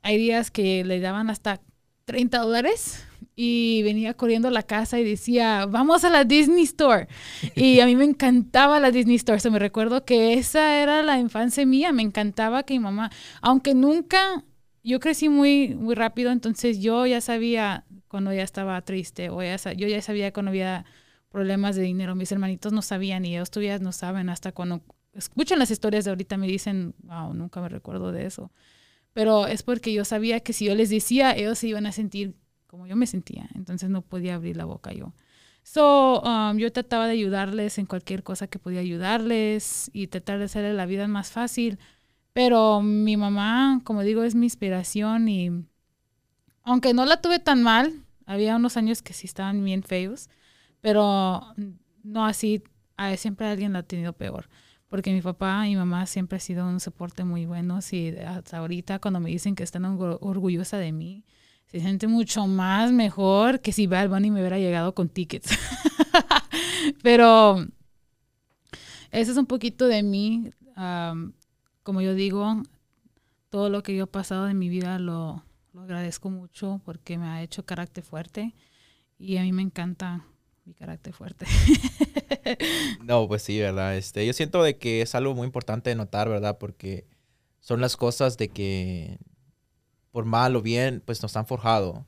hay 0.00 0.16
días 0.16 0.50
que 0.50 0.84
le 0.84 1.00
daban 1.00 1.28
hasta 1.28 1.60
30 2.06 2.38
dólares 2.38 3.04
y 3.40 3.84
venía 3.84 4.14
corriendo 4.14 4.48
a 4.48 4.50
la 4.50 4.64
casa 4.64 4.98
y 4.98 5.04
decía, 5.04 5.64
vamos 5.66 6.02
a 6.02 6.10
la 6.10 6.24
Disney 6.24 6.64
Store. 6.64 7.06
Y 7.54 7.78
a 7.78 7.86
mí 7.86 7.94
me 7.94 8.04
encantaba 8.04 8.80
la 8.80 8.90
Disney 8.90 9.14
Store. 9.14 9.38
se 9.38 9.48
me 9.48 9.60
recuerdo 9.60 10.04
que 10.04 10.34
esa 10.34 10.82
era 10.82 11.04
la 11.04 11.20
infancia 11.20 11.64
mía. 11.64 11.92
Me 11.92 12.02
encantaba 12.02 12.64
que 12.64 12.74
mi 12.74 12.80
mamá, 12.80 13.12
aunque 13.40 13.76
nunca, 13.76 14.44
yo 14.82 14.98
crecí 14.98 15.28
muy, 15.28 15.76
muy 15.76 15.94
rápido, 15.94 16.32
entonces 16.32 16.80
yo 16.80 17.06
ya 17.06 17.20
sabía 17.20 17.84
cuando 18.08 18.32
ya 18.32 18.42
estaba 18.42 18.82
triste 18.82 19.30
o 19.30 19.40
ya, 19.40 19.56
yo 19.72 19.86
ya 19.86 20.02
sabía 20.02 20.32
cuando 20.32 20.50
había 20.50 20.84
problemas 21.28 21.76
de 21.76 21.82
dinero. 21.82 22.16
Mis 22.16 22.32
hermanitos 22.32 22.72
no 22.72 22.82
sabían 22.82 23.24
y 23.24 23.36
ellos 23.36 23.52
todavía 23.52 23.78
no 23.78 23.92
saben 23.92 24.30
hasta 24.30 24.50
cuando 24.50 24.82
escuchan 25.12 25.60
las 25.60 25.70
historias 25.70 26.04
de 26.04 26.10
ahorita 26.10 26.36
me 26.38 26.48
dicen, 26.48 26.96
wow, 27.04 27.32
nunca 27.34 27.60
me 27.60 27.68
recuerdo 27.68 28.10
de 28.10 28.26
eso 28.26 28.50
pero 29.14 29.48
es 29.48 29.64
porque 29.64 29.92
yo 29.92 30.04
sabía 30.04 30.38
que 30.38 30.52
si 30.52 30.66
yo 30.66 30.76
les 30.76 30.90
decía, 30.90 31.32
ellos 31.36 31.58
se 31.58 31.66
iban 31.66 31.86
a 31.86 31.92
sentir 31.92 32.36
como 32.68 32.86
yo 32.86 32.94
me 32.94 33.08
sentía, 33.08 33.48
entonces 33.56 33.90
no 33.90 34.02
podía 34.02 34.36
abrir 34.36 34.56
la 34.56 34.64
boca 34.64 34.92
yo. 34.92 35.12
So, 35.64 36.22
um, 36.22 36.56
yo 36.58 36.72
trataba 36.72 37.06
de 37.06 37.12
ayudarles 37.12 37.78
en 37.78 37.86
cualquier 37.86 38.22
cosa 38.22 38.46
que 38.46 38.60
podía 38.60 38.80
ayudarles 38.80 39.90
y 39.92 40.06
tratar 40.06 40.38
de 40.38 40.44
hacerles 40.44 40.76
la 40.76 40.86
vida 40.86 41.08
más 41.08 41.32
fácil, 41.32 41.80
pero 42.32 42.80
mi 42.80 43.16
mamá, 43.16 43.80
como 43.84 44.02
digo, 44.02 44.22
es 44.22 44.36
mi 44.36 44.46
inspiración 44.46 45.28
y 45.28 45.50
aunque 46.62 46.94
no 46.94 47.04
la 47.04 47.20
tuve 47.20 47.40
tan 47.40 47.62
mal, 47.62 48.04
había 48.24 48.54
unos 48.54 48.76
años 48.76 49.02
que 49.02 49.12
sí 49.12 49.26
estaban 49.26 49.64
bien 49.64 49.82
feos, 49.82 50.30
pero 50.80 51.42
no 52.04 52.24
así, 52.24 52.62
siempre 53.16 53.48
alguien 53.48 53.72
la 53.72 53.80
ha 53.80 53.82
tenido 53.82 54.12
peor 54.12 54.48
porque 54.88 55.12
mi 55.12 55.20
papá 55.20 55.66
y 55.66 55.70
mi 55.70 55.76
mamá 55.76 56.06
siempre 56.06 56.36
han 56.36 56.40
sido 56.40 56.66
un 56.66 56.80
soporte 56.80 57.24
muy 57.24 57.46
bueno 57.46 57.78
y 57.90 58.16
hasta 58.16 58.58
ahorita 58.58 58.98
cuando 58.98 59.20
me 59.20 59.30
dicen 59.30 59.54
que 59.54 59.62
están 59.62 59.84
orgullosa 59.84 60.78
de 60.78 60.92
mí, 60.92 61.24
se 61.70 61.80
siente 61.80 62.06
mucho 62.06 62.46
más 62.46 62.92
mejor 62.92 63.60
que 63.60 63.72
si 63.72 63.86
Bad 63.86 64.08
Bunny 64.08 64.30
me 64.30 64.40
hubiera 64.40 64.58
llegado 64.58 64.94
con 64.94 65.08
tickets. 65.08 65.50
Pero 67.02 67.66
eso 69.10 69.32
es 69.32 69.36
un 69.36 69.46
poquito 69.46 69.86
de 69.86 70.02
mí. 70.02 70.50
como 71.82 72.00
yo 72.00 72.14
digo, 72.14 72.62
todo 73.50 73.70
lo 73.70 73.82
que 73.82 73.94
yo 73.94 74.04
he 74.04 74.08
pasado 74.08 74.48
en 74.48 74.58
mi 74.58 74.68
vida 74.68 74.98
lo, 74.98 75.44
lo 75.72 75.82
agradezco 75.82 76.30
mucho 76.30 76.80
porque 76.84 77.18
me 77.18 77.26
ha 77.26 77.42
hecho 77.42 77.64
carácter 77.64 78.04
fuerte 78.04 78.54
y 79.18 79.36
a 79.36 79.42
mí 79.42 79.52
me 79.52 79.62
encanta 79.62 80.24
mi 80.64 80.74
carácter 80.74 81.12
fuerte. 81.12 81.46
no, 83.02 83.26
pues 83.26 83.42
sí, 83.42 83.58
¿verdad? 83.58 83.96
Este, 83.96 84.26
yo 84.26 84.32
siento 84.32 84.62
de 84.62 84.76
que 84.76 85.02
es 85.02 85.14
algo 85.14 85.34
muy 85.34 85.46
importante 85.46 85.90
de 85.90 85.96
notar, 85.96 86.28
¿verdad? 86.28 86.58
Porque 86.58 87.06
son 87.60 87.80
las 87.80 87.96
cosas 87.96 88.36
de 88.36 88.48
que, 88.48 89.18
por 90.18 90.24
mal 90.24 90.56
o 90.56 90.62
bien, 90.62 91.00
pues 91.06 91.22
nos 91.22 91.36
han 91.36 91.46
forjado. 91.46 92.04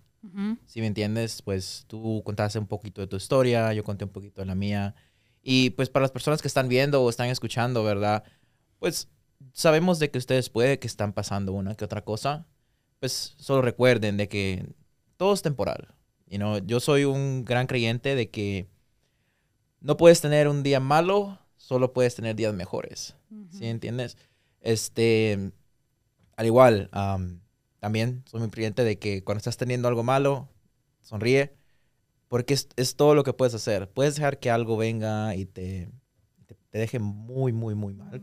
Si 0.67 0.81
me 0.81 0.89
entiendes, 0.89 1.43
pues 1.43 1.85
tú 1.87 2.25
contaste 2.25 2.59
un 2.59 2.67
poquito 2.67 3.01
de 3.01 3.07
tu 3.07 3.15
historia, 3.15 3.73
yo 3.73 3.85
conté 3.85 4.05
un 4.05 4.11
poquito 4.11 4.41
de 4.41 4.47
la 4.47 4.57
mía. 4.57 4.97
Y 5.45 5.71
pues 5.71 5.91
para 5.91 6.03
las 6.03 6.11
personas 6.11 6.43
que 6.43 6.49
están 6.49 6.69
viendo 6.69 7.01
o 7.05 7.09
están 7.09 7.29
escuchando, 7.29 7.85
¿verdad? 7.85 8.25
Pues 8.81 9.09
sabemos 9.53 10.01
de 10.01 10.11
que 10.11 10.19
ustedes 10.19 10.51
puede 10.51 10.81
que 10.81 10.89
están 10.89 11.13
pasando 11.13 11.53
una 11.53 11.77
que 11.77 11.85
otra 11.85 12.03
cosa. 12.03 12.49
Pues 12.99 13.37
solo 13.39 13.63
recuerden 13.63 14.17
de 14.17 14.29
que 14.29 14.67
todo 15.17 15.33
es 15.33 15.43
temporal. 15.43 15.95
You 16.27 16.39
know, 16.39 16.59
yo 16.59 16.81
soy 16.81 17.05
un 17.05 17.45
gran 17.45 17.69
creyente 17.69 18.17
de 18.17 18.29
que 18.29 18.67
no 19.79 19.97
puedes 19.97 20.21
tener 20.21 20.49
un 20.49 20.65
día 20.65 20.81
malo, 20.81 21.39
solo 21.57 21.93
puedes 21.93 22.17
tener 22.17 22.35
días 22.35 22.55
mejores. 22.55 23.15
¿Sí 23.53 23.67
entiendes? 23.67 24.17
Este, 24.61 25.53
al 26.35 26.47
igual, 26.47 26.91
también 27.81 28.23
soy 28.27 28.41
muy 28.41 28.51
creyente 28.51 28.85
de 28.85 28.99
que 28.99 29.25
cuando 29.25 29.39
estás 29.39 29.57
teniendo 29.57 29.89
algo 29.89 30.03
malo, 30.03 30.49
sonríe, 31.01 31.55
porque 32.29 32.55
es, 32.55 32.97
todo 32.97 33.15
lo 33.15 33.25
que 33.25 33.33
puedes 33.33 33.55
hacer. 33.55 33.91
Puedes 33.91 34.15
dejar 34.15 34.39
que 34.39 34.51
algo 34.51 34.77
venga 34.77 35.35
y 35.35 35.47
te, 35.47 35.91
te, 36.47 36.79
deje 36.79 37.01
muy, 37.01 37.53
muy, 37.53 37.75
muy 37.75 37.95
mal. 37.95 38.23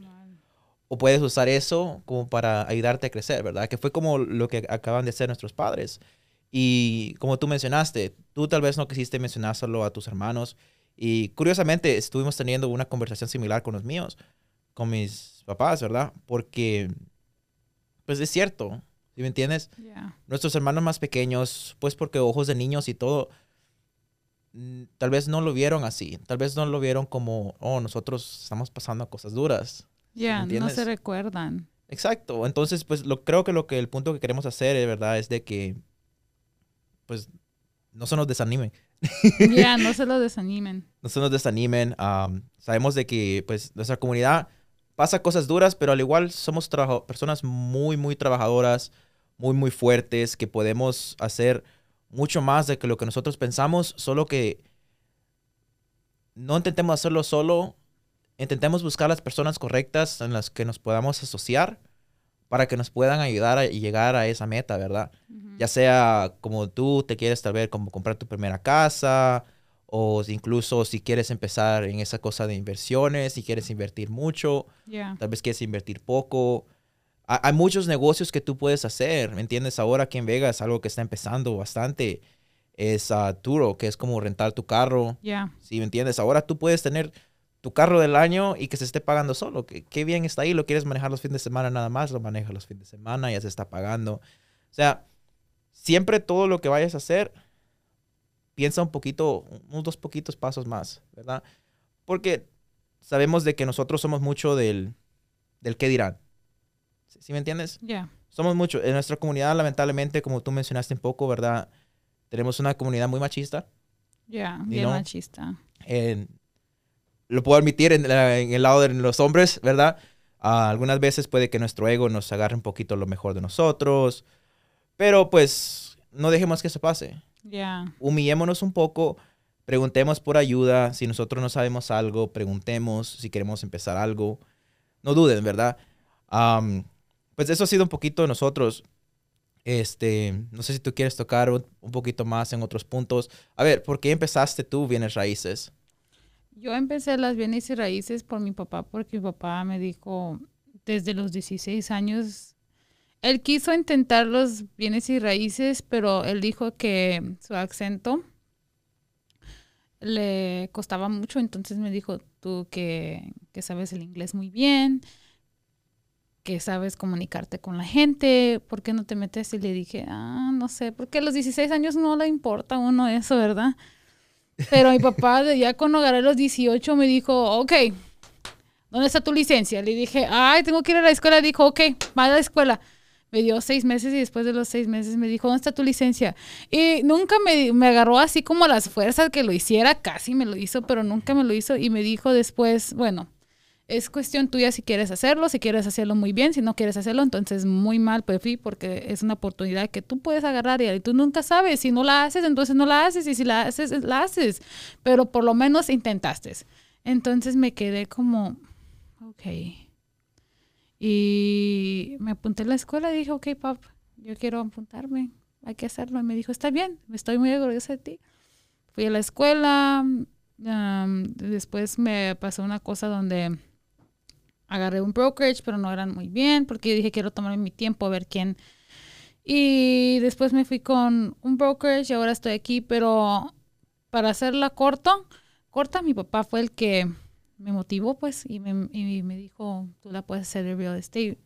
O 0.87 0.97
puedes 0.97 1.21
usar 1.21 1.49
eso 1.49 2.01
como 2.05 2.29
para 2.29 2.65
ayudarte 2.69 3.07
a 3.07 3.09
crecer, 3.09 3.43
¿verdad? 3.43 3.67
Que 3.67 3.77
fue 3.77 3.91
como 3.91 4.17
lo 4.17 4.47
que 4.47 4.65
acaban 4.69 5.03
de 5.03 5.09
hacer 5.09 5.27
nuestros 5.27 5.51
padres. 5.51 5.99
Y 6.51 7.15
como 7.19 7.37
tú 7.37 7.47
mencionaste, 7.47 8.15
tú 8.31 8.47
tal 8.47 8.61
vez 8.61 8.77
no 8.77 8.87
quisiste 8.87 9.19
mencionárselo 9.19 9.83
a 9.83 9.91
tus 9.91 10.07
hermanos. 10.07 10.55
Y 10.95 11.29
curiosamente 11.29 11.97
estuvimos 11.97 12.37
teniendo 12.37 12.69
una 12.69 12.85
conversación 12.85 13.29
similar 13.29 13.61
con 13.63 13.73
los 13.73 13.83
míos, 13.83 14.17
con 14.73 14.89
mis 14.89 15.43
papás, 15.45 15.81
¿verdad? 15.81 16.13
Porque, 16.25 16.89
pues 18.05 18.19
es 18.21 18.29
cierto, 18.29 18.81
¿sí 19.17 19.23
me 19.23 19.30
entiendes? 19.30 19.71
Nuestros 20.27 20.53
hermanos 20.53 20.84
más 20.84 20.99
pequeños, 20.99 21.75
pues 21.80 21.95
porque 21.95 22.19
ojos 22.19 22.45
de 22.45 22.53
niños 22.53 22.88
y 22.88 22.93
todo, 22.93 23.30
mm, 24.53 24.84
tal 24.99 25.10
vez 25.10 25.27
no 25.27 25.41
lo 25.41 25.53
vieron 25.53 25.84
así. 25.86 26.19
Tal 26.27 26.38
vez 26.38 26.56
no 26.56 26.67
lo 26.67 26.80
vieron 26.80 27.08
como, 27.08 27.56
oh, 27.60 27.80
nosotros 27.80 28.41
estamos 28.43 28.69
pasando 28.69 29.10
cosas 29.10 29.34
duras. 29.34 29.88
Ya, 30.13 30.45
no 30.45 30.69
se 30.69 30.86
recuerdan. 30.86 31.67
Exacto. 31.88 32.45
Entonces, 32.45 32.84
pues 32.84 33.08
lo, 33.08 33.23
creo 33.23 33.43
que 33.43 33.53
lo 33.53 33.65
que 33.65 33.80
el 33.80 33.89
punto 33.89 34.13
que 34.13 34.19
queremos 34.19 34.45
hacer, 34.45 34.75
de 34.75 34.86
verdad, 34.86 35.17
es 35.17 35.30
de 35.30 35.43
que 35.43 35.77
pues 37.08 37.27
no 37.93 38.06
se 38.06 38.15
nos 38.15 38.27
desanimen. 38.27 38.71
Ya, 39.49 39.77
no 39.77 39.95
se 39.95 40.06
los 40.06 40.21
desanimen. 40.21 40.86
No 41.01 41.10
se 41.10 41.19
nos 41.19 41.32
desanimen. 41.32 41.95
sabemos 42.60 42.93
de 42.93 43.08
que 43.08 43.43
pues 43.47 43.75
nuestra 43.75 43.97
comunidad 43.97 44.47
pasa 44.93 45.23
cosas 45.23 45.47
duras, 45.47 45.73
pero 45.75 45.91
al 45.91 45.99
igual 45.99 46.30
somos 46.30 46.69
personas 47.08 47.43
muy, 47.43 47.97
muy 47.97 48.15
trabajadoras, 48.15 48.91
muy, 49.38 49.54
muy 49.54 49.71
fuertes, 49.71 50.36
que 50.36 50.47
podemos 50.47 51.15
hacer 51.19 51.63
mucho 52.10 52.41
más 52.41 52.67
de 52.67 52.78
que 52.78 52.88
lo 52.88 52.97
que 52.97 53.06
nosotros 53.06 53.38
pensamos, 53.38 53.93
solo 53.97 54.26
que 54.26 54.63
no 56.36 56.58
intentemos 56.58 56.93
hacerlo 56.93 57.23
solo, 57.23 57.76
intentemos 58.38 58.84
buscar 58.84 59.10
las 59.10 59.21
personas 59.21 59.60
correctas 59.60 60.21
en 60.21 60.34
las 60.34 60.50
que 60.50 60.65
nos 60.65 60.80
podamos 60.80 61.21
asociar 61.23 61.80
para 62.47 62.67
que 62.67 62.78
nos 62.78 62.89
puedan 62.89 63.19
ayudar 63.19 63.58
a 63.58 63.65
llegar 63.65 64.15
a 64.15 64.28
esa 64.28 64.45
meta, 64.47 64.78
¿verdad? 64.78 65.12
Ya 65.58 65.67
sea 65.67 66.36
como 66.39 66.69
tú 66.69 67.04
te 67.04 67.17
quieres 67.17 67.41
tal 67.41 67.54
vez 67.54 67.67
como 67.69 67.89
comprar 67.91 68.15
tu 68.15 68.28
primera 68.28 68.62
casa 68.62 69.43
o 69.88 70.23
incluso 70.28 70.86
si 70.86 71.02
quieres 71.02 71.32
empezar 71.32 71.84
en 71.86 72.00
esa 72.00 72.19
cosa 72.19 72.45
de 72.47 72.56
inversiones, 72.56 73.34
si 73.34 73.43
quieres 73.43 73.69
invertir 73.69 74.10
mucho, 74.10 74.67
tal 75.17 75.30
vez 75.30 75.41
quieres 75.41 75.62
invertir 75.62 76.00
poco. 76.02 76.65
Hay 77.27 77.53
muchos 77.53 77.87
negocios 77.87 78.31
que 78.31 78.39
tú 78.39 78.57
puedes 78.57 78.85
hacer, 78.85 79.35
¿me 79.35 79.41
entiendes? 79.41 79.79
Ahora 79.79 80.05
aquí 80.05 80.17
en 80.17 80.25
Vegas 80.25 80.61
algo 80.61 80.79
que 80.79 80.87
está 80.87 81.01
empezando 81.01 81.57
bastante 81.57 82.21
es 82.73 83.11
uh, 83.11 83.33
Turo, 83.41 83.77
que 83.77 83.87
es 83.87 83.97
como 83.97 84.19
rentar 84.21 84.53
tu 84.53 84.65
carro. 84.65 85.17
Ya. 85.21 85.51
¿Sí 85.59 85.79
me 85.79 85.83
entiendes? 85.83 86.19
Ahora 86.19 86.43
tú 86.43 86.57
puedes 86.57 86.81
tener 86.83 87.11
tu 87.59 87.73
carro 87.73 87.99
del 87.99 88.15
año 88.15 88.55
y 88.55 88.69
que 88.69 88.77
se 88.77 88.85
esté 88.85 89.01
pagando 89.01 89.33
solo. 89.33 89.65
Qué, 89.65 90.05
bien 90.05 90.23
está 90.23 90.43
ahí. 90.43 90.53
Lo 90.53 90.65
quieres 90.65 90.85
manejar 90.85 91.11
los 91.11 91.19
fines 91.19 91.33
de 91.33 91.39
semana 91.39 91.69
nada 91.69 91.89
más, 91.89 92.11
lo 92.11 92.21
manejas 92.21 92.53
los 92.53 92.65
fines 92.65 92.81
de 92.81 92.89
semana, 92.97 93.31
ya 93.31 93.41
se 93.41 93.47
está 93.49 93.67
pagando. 93.67 94.13
O 94.13 94.73
sea, 94.73 95.05
siempre 95.73 96.21
todo 96.21 96.47
lo 96.47 96.61
que 96.61 96.69
vayas 96.69 96.93
a 96.93 96.97
hacer, 96.97 97.33
piensa 98.55 98.81
un 98.81 98.91
poquito, 98.91 99.43
unos 99.69 99.83
dos 99.83 99.97
poquitos 99.97 100.37
pasos 100.37 100.65
más, 100.65 101.01
¿verdad? 101.13 101.43
Porque 102.05 102.47
sabemos 103.01 103.43
de 103.43 103.55
que 103.55 103.65
nosotros 103.65 103.99
somos 103.99 104.21
mucho 104.21 104.55
del, 104.55 104.93
del 105.59 105.75
qué 105.75 105.89
dirán. 105.89 106.19
¿Sí, 107.19 107.32
me 107.32 107.39
entiendes? 107.39 107.80
Ya. 107.82 108.10
Somos 108.30 108.56
mucho. 108.56 108.84
En 108.84 108.93
nuestra 108.93 109.17
comunidad, 109.17 109.56
lamentablemente, 109.56 110.21
como 110.21 110.41
tú 110.41 110.51
mencionaste 110.51 110.93
un 110.93 110.99
poco, 110.99 111.27
¿verdad? 111.27 111.69
Tenemos 112.30 112.60
una 112.60 112.75
comunidad 112.75 113.08
muy 113.08 113.19
machista. 113.19 113.67
Ya, 114.27 114.62
bien 114.65 114.86
machista. 114.86 115.56
En, 115.86 116.27
lo 117.30 117.43
puedo 117.43 117.58
admitir 117.58 117.93
en, 117.93 118.06
el 118.06 118.62
lado 118.62 118.82
de 118.82 118.89
los 118.89 119.19
hombres, 119.19 119.60
¿verdad? 119.62 119.97
Ah, 120.39 120.69
algunas 120.69 120.99
veces 120.99 121.27
puede 121.27 121.49
que 121.49 121.60
nuestro 121.60 121.88
ego 121.88 122.10
nos 122.10 122.32
agarre 122.32 122.56
un 122.56 122.62
poquito 122.62 122.95
lo 122.95 123.06
mejor 123.06 123.34
de 123.34 123.41
nosotros, 123.41 124.25
pero 124.95 125.30
pues 125.30 125.97
no 126.12 126.32
dejemos 126.32 126.62
que 126.62 126.67
eso 126.67 126.80
pase. 126.80 127.21
Ya. 127.43 127.93
Humillémonos 127.99 128.62
un 128.62 128.71
poco, 128.71 129.17
preguntemos 129.65 130.19
por 130.19 130.38
ayuda, 130.38 130.93
si 130.93 131.08
nosotros 131.08 131.41
no 131.41 131.49
sabemos 131.49 131.91
algo, 131.91 132.32
preguntemos 132.34 133.08
si 133.08 133.30
queremos 133.30 133.63
empezar 133.63 133.97
algo. 133.97 134.39
No 135.01 135.13
duden, 135.13 135.43
¿verdad? 135.43 135.77
Pues 137.38 137.52
eso 137.52 137.65
ha 137.65 137.67
sido 137.67 137.84
un 137.84 137.89
poquito 137.89 138.23
de 138.23 138.28
nosotros. 138.28 138.84
Este, 139.63 140.34
no 140.52 140.63
sé 140.63 140.73
si 140.73 140.80
tú 140.80 140.91
quieres 140.95 141.15
tocar 141.15 141.52
un, 141.52 141.63
poquito 141.91 142.26
más 142.26 142.52
en 142.52 142.63
otros 142.63 142.84
puntos. 142.84 143.30
A 143.56 143.63
ver, 143.63 143.84
¿por 143.84 144.00
qué 144.00 144.10
empezaste 144.10 144.63
tú 144.63 144.88
bienes 144.88 145.13
raíces? 145.13 145.71
Yo 146.56 146.73
empecé 146.73 147.15
las 147.15 147.36
bienes 147.36 147.69
y 147.69 147.76
raíces 147.76 148.23
por 148.23 148.39
mi 148.39 148.54
papá, 148.54 148.82
porque 148.82 149.17
mi 149.17 149.23
papá 149.23 149.63
me 149.65 149.78
dijo 149.78 150.39
desde 150.84 151.13
los 151.13 151.32
16 151.32 151.91
años, 151.91 152.56
él 153.21 153.41
quiso 153.41 153.71
intentar 153.71 154.26
los 154.26 154.63
bienes 154.76 155.08
y 155.12 155.19
raíces, 155.19 155.84
pero 155.84 156.23
él 156.23 156.41
dijo 156.41 156.76
que 156.76 157.36
su 157.39 157.54
acento 157.54 158.23
le 160.00 160.71
costaba 160.71 161.08
mucho, 161.08 161.38
entonces 161.38 161.78
me 161.78 161.91
dijo, 161.91 162.17
tú 162.39 162.67
que, 162.71 163.32
que 163.52 163.62
sabes 163.62 163.93
el 163.93 164.02
inglés 164.02 164.34
muy 164.34 164.50
bien, 164.50 165.02
que 166.47 166.62
sabes 166.62 166.95
comunicarte 166.95 167.60
con 167.60 167.77
la 167.77 167.83
gente, 167.83 168.62
¿por 168.69 168.81
qué 168.81 168.93
no 168.93 169.03
te 169.03 169.17
metes? 169.17 169.53
Y 169.53 169.60
le 169.60 169.73
dije, 169.73 170.05
ah, 170.07 170.49
no 170.53 170.69
sé, 170.69 170.93
porque 170.93 171.17
a 171.17 171.21
los 171.21 171.33
16 171.33 171.69
años 171.71 171.97
no 171.97 172.15
le 172.15 172.25
importa 172.25 172.75
a 172.75 172.77
uno 172.77 173.10
eso, 173.10 173.36
¿verdad? 173.36 173.75
Pero 174.69 174.91
mi 174.91 174.99
papá, 174.99 175.43
ya 175.55 175.73
cuando 175.73 175.97
agarré 175.97 176.21
los 176.21 176.38
18, 176.38 176.95
me 176.95 177.05
dijo, 177.05 177.60
ok, 177.60 177.73
¿dónde 178.89 179.07
está 179.07 179.19
tu 179.19 179.33
licencia? 179.33 179.81
Le 179.81 179.93
dije, 179.93 180.25
ay, 180.29 180.63
tengo 180.63 180.81
que 180.83 180.93
ir 180.93 180.97
a 180.99 181.01
la 181.01 181.10
escuela. 181.10 181.41
Dijo, 181.41 181.65
ok, 181.65 181.81
va 182.17 182.25
a 182.25 182.29
la 182.29 182.39
escuela. 182.39 182.79
Me 183.29 183.43
dio 183.43 183.60
seis 183.60 183.83
meses 183.83 184.13
y 184.13 184.17
después 184.17 184.45
de 184.45 184.53
los 184.53 184.69
seis 184.69 184.88
meses 184.88 185.17
me 185.17 185.27
dijo, 185.27 185.49
¿dónde 185.49 185.57
está 185.57 185.73
tu 185.73 185.83
licencia? 185.83 186.33
Y 186.71 187.01
nunca 187.03 187.36
me, 187.43 187.73
me 187.73 187.88
agarró 187.88 188.19
así 188.19 188.41
como 188.41 188.67
las 188.67 188.89
fuerzas 188.89 189.31
que 189.31 189.43
lo 189.43 189.51
hiciera, 189.51 189.95
casi 189.95 190.33
me 190.33 190.45
lo 190.45 190.55
hizo, 190.55 190.83
pero 190.83 191.03
nunca 191.03 191.33
me 191.33 191.43
lo 191.43 191.53
hizo. 191.53 191.75
Y 191.75 191.89
me 191.89 192.03
dijo 192.03 192.31
después, 192.31 192.93
bueno, 192.93 193.27
es 193.88 194.10
cuestión 194.10 194.50
tuya 194.50 194.71
si 194.71 194.82
quieres 194.82 195.12
hacerlo, 195.12 195.47
si 195.47 195.60
quieres 195.60 195.88
hacerlo 195.88 196.13
muy 196.13 196.34
bien, 196.34 196.54
si 196.54 196.62
no 196.62 196.76
quieres 196.76 196.97
hacerlo, 196.97 197.23
entonces 197.23 197.65
muy 197.65 198.00
mal, 198.00 198.23
pues 198.23 198.41
sí, 198.43 198.58
porque 198.58 199.06
es 199.08 199.23
una 199.23 199.36
oportunidad 199.36 199.89
que 199.89 200.02
tú 200.02 200.19
puedes 200.19 200.43
agarrar 200.43 200.82
y 200.82 201.00
tú 201.00 201.13
nunca 201.13 201.41
sabes, 201.41 201.80
si 201.80 201.91
no 201.91 202.04
la 202.04 202.26
haces, 202.26 202.43
entonces 202.43 202.76
no 202.76 202.86
la 202.86 203.06
haces 203.06 203.26
y 203.28 203.36
si 203.36 203.45
la 203.45 203.62
haces, 203.63 203.91
la 204.04 204.23
haces, 204.23 204.62
pero 205.04 205.32
por 205.32 205.43
lo 205.45 205.54
menos 205.54 205.89
intentaste. 205.89 206.54
Entonces 207.06 207.56
me 207.56 207.73
quedé 207.73 208.08
como, 208.08 208.58
ok. 209.21 209.43
Y 211.00 212.17
me 212.19 212.32
apunté 212.32 212.63
a 212.63 212.65
la 212.65 212.76
escuela 212.76 213.13
y 213.13 213.17
dije, 213.19 213.32
ok, 213.32 213.47
pap, 213.56 213.82
yo 214.17 214.36
quiero 214.36 214.60
apuntarme, 214.60 215.32
hay 215.63 215.76
que 215.76 215.86
hacerlo. 215.86 216.19
Y 216.19 216.23
me 216.23 216.36
dijo, 216.36 216.52
está 216.52 216.71
bien, 216.71 217.00
estoy 217.13 217.38
muy 217.38 217.54
orgullosa 217.54 217.93
de 217.93 218.00
ti. 218.00 218.19
Fui 218.91 219.06
a 219.06 219.12
la 219.12 219.19
escuela, 219.19 220.06
después 220.58 222.00
me 222.00 222.36
pasó 222.36 222.63
una 222.63 222.80
cosa 222.80 223.08
donde 223.08 223.58
agarré 224.67 225.01
un 225.01 225.13
brokerage, 225.13 225.62
pero 225.63 225.77
no 225.77 225.91
eran 225.91 226.13
muy 226.13 226.27
bien, 226.27 226.65
porque 226.65 226.93
dije 226.93 227.12
quiero 227.12 227.32
tomarme 227.32 227.58
mi 227.58 227.71
tiempo 227.71 228.06
a 228.06 228.10
ver 228.10 228.27
quién. 228.27 228.58
Y 229.43 230.19
después 230.19 230.51
me 230.53 230.65
fui 230.65 230.80
con 230.80 231.38
un 231.41 231.58
brokerage 231.58 232.12
y 232.12 232.15
ahora 232.15 232.32
estoy 232.32 232.51
aquí, 232.51 232.82
pero 232.82 233.53
para 234.10 234.30
hacerla 234.30 234.69
corta, 234.69 235.15
corta, 235.69 236.01
mi 236.01 236.13
papá 236.13 236.43
fue 236.43 236.60
el 236.60 236.71
que 236.71 237.08
me 237.58 237.71
motivó, 237.71 238.17
pues, 238.17 238.43
y 238.47 238.60
me, 238.60 238.89
y 238.91 239.23
me 239.23 239.36
dijo, 239.36 239.88
tú 240.01 240.12
la 240.12 240.21
puedes 240.21 240.47
hacer 240.47 240.63
de 240.65 240.75
real 240.75 240.97
estate. 240.97 241.38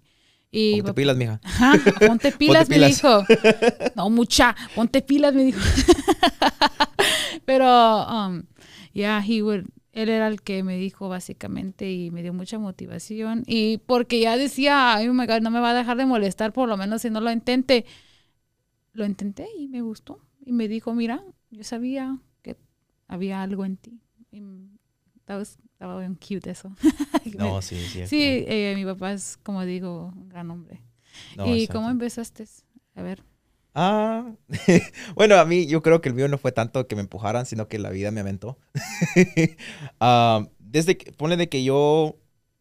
Y 0.52 0.82
ponte 0.82 0.94
pilas, 0.94 1.16
mija. 1.16 1.40
Ajá, 1.44 1.74
ponte 2.06 2.32
pilas, 2.34 2.70
me 2.70 2.80
dijo. 2.80 3.26
No, 3.96 4.10
mucha, 4.10 4.56
ponte 4.76 5.02
pilas, 5.02 5.34
me 5.34 5.46
dijo. 5.46 5.60
Pero, 7.46 8.06
um, 8.06 8.44
yeah, 8.94 9.24
he 9.26 9.42
would, 9.42 9.66
él 9.94 10.10
era 10.10 10.28
el 10.28 10.42
que 10.42 10.64
me 10.64 10.78
dijo 10.78 11.10
básicamente 11.10 11.92
y 11.92 12.12
me 12.12 12.22
dio 12.22 12.34
mucha 12.34 12.58
motivación. 12.58 13.44
Y 13.46 13.80
porque 13.80 14.20
ya 14.20 14.38
decía, 14.38 14.96
ay, 14.96 15.08
oh 15.10 15.14
my 15.14 15.26
God, 15.26 15.42
no 15.42 15.52
me 15.52 15.60
va 15.60 15.72
a 15.72 15.74
dejar 15.74 15.98
de 15.98 16.06
molestar, 16.06 16.54
por 16.54 16.70
lo 16.70 16.78
menos 16.78 17.02
si 17.02 17.10
no 17.10 17.20
lo 17.20 17.32
intente. 17.32 17.86
Lo 18.94 19.06
intenté 19.06 19.48
y 19.58 19.68
me 19.68 19.82
gustó. 19.82 20.22
Y 20.46 20.54
me 20.54 20.68
dijo, 20.68 20.94
mira, 20.94 21.24
yo 21.50 21.64
sabía 21.64 22.18
que 22.42 22.58
había 23.08 23.42
algo 23.42 23.66
en 23.66 23.78
ti. 23.78 24.02
Y 24.32 24.42
estaba, 25.18 26.00
bien 26.00 26.16
cute 26.16 26.52
eso. 26.52 26.74
no, 27.38 27.62
sí, 27.62 27.76
sí. 27.78 28.08
Sí, 28.08 28.46
eh, 28.48 28.74
mi 28.76 28.86
papá 28.86 29.12
es, 29.12 29.38
como 29.44 29.66
digo, 29.66 30.14
un 30.16 30.30
gran 30.30 30.52
hombre. 30.52 30.82
¿Y 31.46 31.68
cómo 31.68 31.90
empezaste? 31.90 32.46
A 32.96 33.02
ver. 33.02 33.24
Ah, 33.74 34.34
bueno, 35.16 35.36
a 35.38 35.46
mí 35.46 35.66
yo 35.66 35.82
creo 35.82 36.02
que 36.02 36.10
el 36.10 36.16
mío 36.16 36.28
no 36.28 36.38
fue 36.38 36.52
tanto 36.52 36.88
que 36.88 36.96
me 36.96 37.02
empujaran, 37.02 37.46
sino 37.46 37.68
que 37.68 37.80
la 37.80 37.90
vida 37.90 38.12
me 38.12 38.22
aventó. 38.22 38.58
Ah, 40.00 40.48
desde 40.60 40.98
que, 40.98 41.12
pone 41.12 41.38
de 41.38 41.48
que 41.48 41.64
yo 41.64 42.18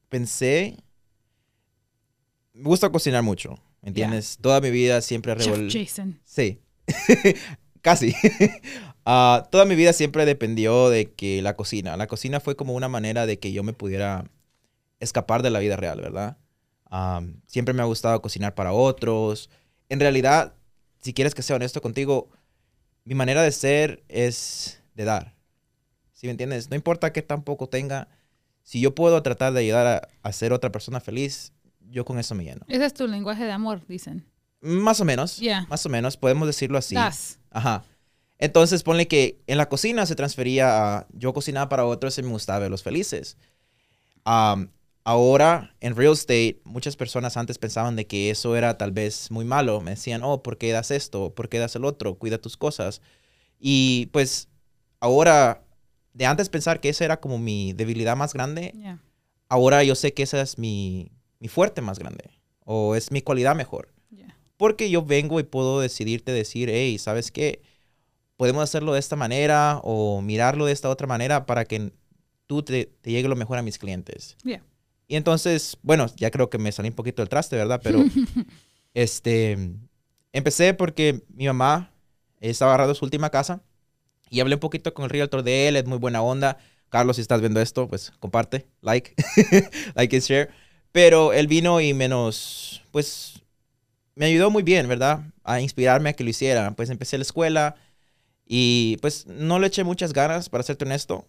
pensé, 0.09 0.77
me 2.53 2.65
gusta 2.65 2.91
cocinar 2.91 3.23
mucho, 3.23 3.59
¿me 3.83 3.89
entiendes? 3.89 4.39
Toda 4.41 4.61
mi 4.61 4.71
vida 4.71 5.01
siempre 5.01 5.35
revol... 5.35 5.71
Jason. 5.71 6.21
Sí, 6.25 6.61
casi. 7.83 8.15
Ah, 9.07 9.49
toda 9.51 9.65
mi 9.65 9.75
vida 9.75 9.93
siempre 9.93 10.27
dependió 10.27 10.91
de 10.91 11.13
que 11.13 11.41
la 11.41 11.57
cocina, 11.57 11.97
la 11.97 12.07
cocina 12.07 12.41
fue 12.41 12.57
como 12.57 12.75
una 12.75 12.89
manera 12.89 13.27
de 13.27 13.39
que 13.39 13.53
yo 13.53 13.63
me 13.63 13.73
pudiera 13.73 14.31
escapar 15.01 15.43
de 15.43 15.51
la 15.51 15.59
vida 15.59 15.77
real, 15.77 16.01
¿verdad? 16.01 16.37
Ah, 16.91 17.23
siempre 17.47 17.73
me 17.73 17.83
ha 17.83 17.87
gustado 17.87 18.21
cocinar 18.21 18.55
para 18.55 18.73
otros. 18.73 19.49
En 19.89 20.01
realidad, 20.01 20.55
si 21.01 21.13
quieres 21.13 21.35
que 21.35 21.43
sea 21.43 21.57
honesto 21.57 21.81
contigo, 21.81 22.31
mi 23.05 23.15
manera 23.15 23.43
de 23.43 23.53
ser 23.53 24.05
es 24.09 24.83
de 24.95 25.05
dar. 25.05 25.35
¿Sí 26.13 26.27
me 26.27 26.33
entiendes? 26.33 26.69
No 26.71 26.77
importa 26.77 27.13
qué 27.13 27.23
tan 27.23 27.43
poco 27.43 27.69
tenga, 27.69 28.09
si 28.63 28.81
yo 28.81 28.95
puedo 28.95 29.23
tratar 29.23 29.53
de 29.53 29.61
ayudar 29.61 29.87
a, 29.87 30.29
hacer 30.29 30.53
otra 30.53 30.71
persona 30.71 31.01
feliz, 31.01 31.53
yo 31.89 32.05
con 32.05 32.19
eso 32.19 32.35
me 32.35 32.45
lleno. 32.45 32.61
Ese 32.69 32.85
es 32.85 32.95
tu 32.95 33.07
lenguaje 33.07 33.45
de 33.45 33.53
amor, 33.53 33.87
dicen. 33.89 34.25
Más 34.61 35.01
o 35.01 35.05
menos. 35.05 35.39
Yeah. 35.39 35.67
Más 35.69 35.85
o 35.87 35.89
menos, 35.89 36.17
podemos 36.17 36.47
decirlo 36.47 36.79
así. 36.79 36.95
Das. 36.95 37.39
Ajá. 37.51 37.85
Entonces, 38.39 38.83
ponle 38.83 39.09
que 39.09 39.43
en 39.47 39.59
la 39.59 39.69
cocina 39.69 40.07
se 40.07 40.15
transfería 40.15 40.99
a 40.99 41.07
yo 41.13 41.33
cocinaba 41.33 41.69
para 41.69 41.85
otros 41.85 42.19
y 42.19 42.23
me 42.23 42.29
gustaba 42.29 42.59
verlos 42.59 42.83
felices. 42.83 43.37
Um, 44.25 44.69
Ahora, 45.03 45.75
en 45.81 45.97
real 45.97 46.13
estate, 46.13 46.61
muchas 46.65 46.95
personas 46.97 47.37
antes 47.37 47.59
pensaban 47.59 47.97
de 47.97 48.07
que 48.07 48.31
eso 48.31 48.55
era 48.55 48.77
tal 48.77 48.93
vez 48.93 49.31
muy 49.31 49.45
malo. 49.45 49.81
Me 49.81 49.93
decían, 49.93 50.23
oh, 50.23 50.43
¿por 50.43 50.59
qué 50.59 50.73
das 50.73 50.91
esto? 50.91 51.35
¿Por 51.35 51.49
qué 51.49 51.59
das 51.59 51.75
el 51.75 51.85
otro? 51.85 52.17
Cuida 52.17 52.39
tus 52.39 52.57
cosas. 52.57 53.01
Y 53.59 54.07
pues 54.13 54.49
ahora, 55.01 55.65
de 56.13 56.27
antes 56.27 56.49
pensar 56.49 56.81
que 56.81 56.91
esa 56.91 57.05
era 57.05 57.21
como 57.21 57.39
mi 57.39 57.73
debilidad 57.73 58.17
más 58.17 58.35
grande, 58.35 58.75
ahora 59.49 59.83
yo 59.85 59.95
sé 59.95 60.13
que 60.13 60.23
esa 60.23 60.41
es 60.43 60.59
mi, 60.59 61.11
mi, 61.39 61.49
fuerte 61.49 61.81
más 61.81 61.99
grande 61.99 62.31
o 62.65 62.95
es 62.95 63.11
mi 63.11 63.23
cualidad 63.23 63.57
mejor. 63.57 63.93
Porque 64.59 64.91
yo 64.91 65.03
vengo 65.03 65.41
y 65.41 65.45
puedo 65.45 65.81
decidirte 65.81 66.33
decir, 66.33 66.69
hey, 66.71 66.99
¿sabes 66.99 67.31
qué? 67.31 67.63
Podemos 68.37 68.63
hacerlo 68.63 68.93
de 68.93 69.01
esta 69.01 69.17
manera 69.17 69.81
o 69.83 70.21
mirarlo 70.21 70.67
de 70.67 70.73
esta 70.73 70.91
otra 70.91 71.07
manera 71.07 71.47
para 71.47 71.65
que 71.65 71.93
tú 72.47 72.63
te, 72.63 72.85
te 72.85 73.11
llegue 73.11 73.29
lo 73.29 73.37
mejor 73.37 73.57
a 73.57 73.63
mis 73.63 73.79
clientes. 73.79 74.37
Y 75.11 75.17
entonces, 75.17 75.77
bueno, 75.83 76.07
ya 76.19 76.31
creo 76.31 76.51
que 76.51 76.59
me 76.59 76.71
salí 76.71 76.91
un 76.91 76.95
poquito 76.95 77.21
del 77.21 77.29
traste, 77.29 77.57
¿verdad? 77.57 77.81
Pero, 77.83 78.05
este, 78.95 79.59
empecé 80.33 80.73
porque 80.73 81.25
mi 81.35 81.47
mamá 81.47 81.93
estaba 82.41 82.71
agarrando 82.71 82.95
su 82.95 83.05
última 83.05 83.29
casa 83.29 83.61
y 84.31 84.39
hablé 84.39 84.55
un 84.55 84.61
poquito 84.61 84.95
con 84.95 85.03
el 85.03 85.11
realtor 85.11 85.43
de 85.43 85.67
él, 85.67 85.75
es 85.75 85.85
muy 85.85 85.99
buena 85.99 86.23
onda. 86.23 86.59
Carlos, 86.91 87.17
si 87.17 87.23
estás 87.23 87.41
viendo 87.41 87.61
esto, 87.61 87.89
pues 87.89 88.13
comparte, 88.21 88.69
like, 88.83 89.17
like 89.97 90.15
and 90.15 90.25
share. 90.25 90.51
Pero 90.93 91.33
él 91.33 91.49
vino 91.49 91.81
y 91.81 91.93
menos, 91.93 92.85
pues, 92.93 93.43
me 94.15 94.27
ayudó 94.27 94.49
muy 94.49 94.63
bien, 94.63 94.87
¿verdad? 94.87 95.25
A 95.43 95.61
inspirarme 95.61 96.11
a 96.11 96.13
que 96.13 96.23
lo 96.23 96.31
hiciera. 96.31 96.71
Pues 96.77 96.89
empecé 96.89 97.19
la 97.19 97.23
escuela 97.23 97.75
y 98.47 98.97
pues 99.03 99.27
no 99.27 99.59
le 99.59 99.67
eché 99.67 99.83
muchas 99.83 100.13
ganas, 100.13 100.49
para 100.49 100.63
serte 100.63 100.85
honesto. 100.85 101.27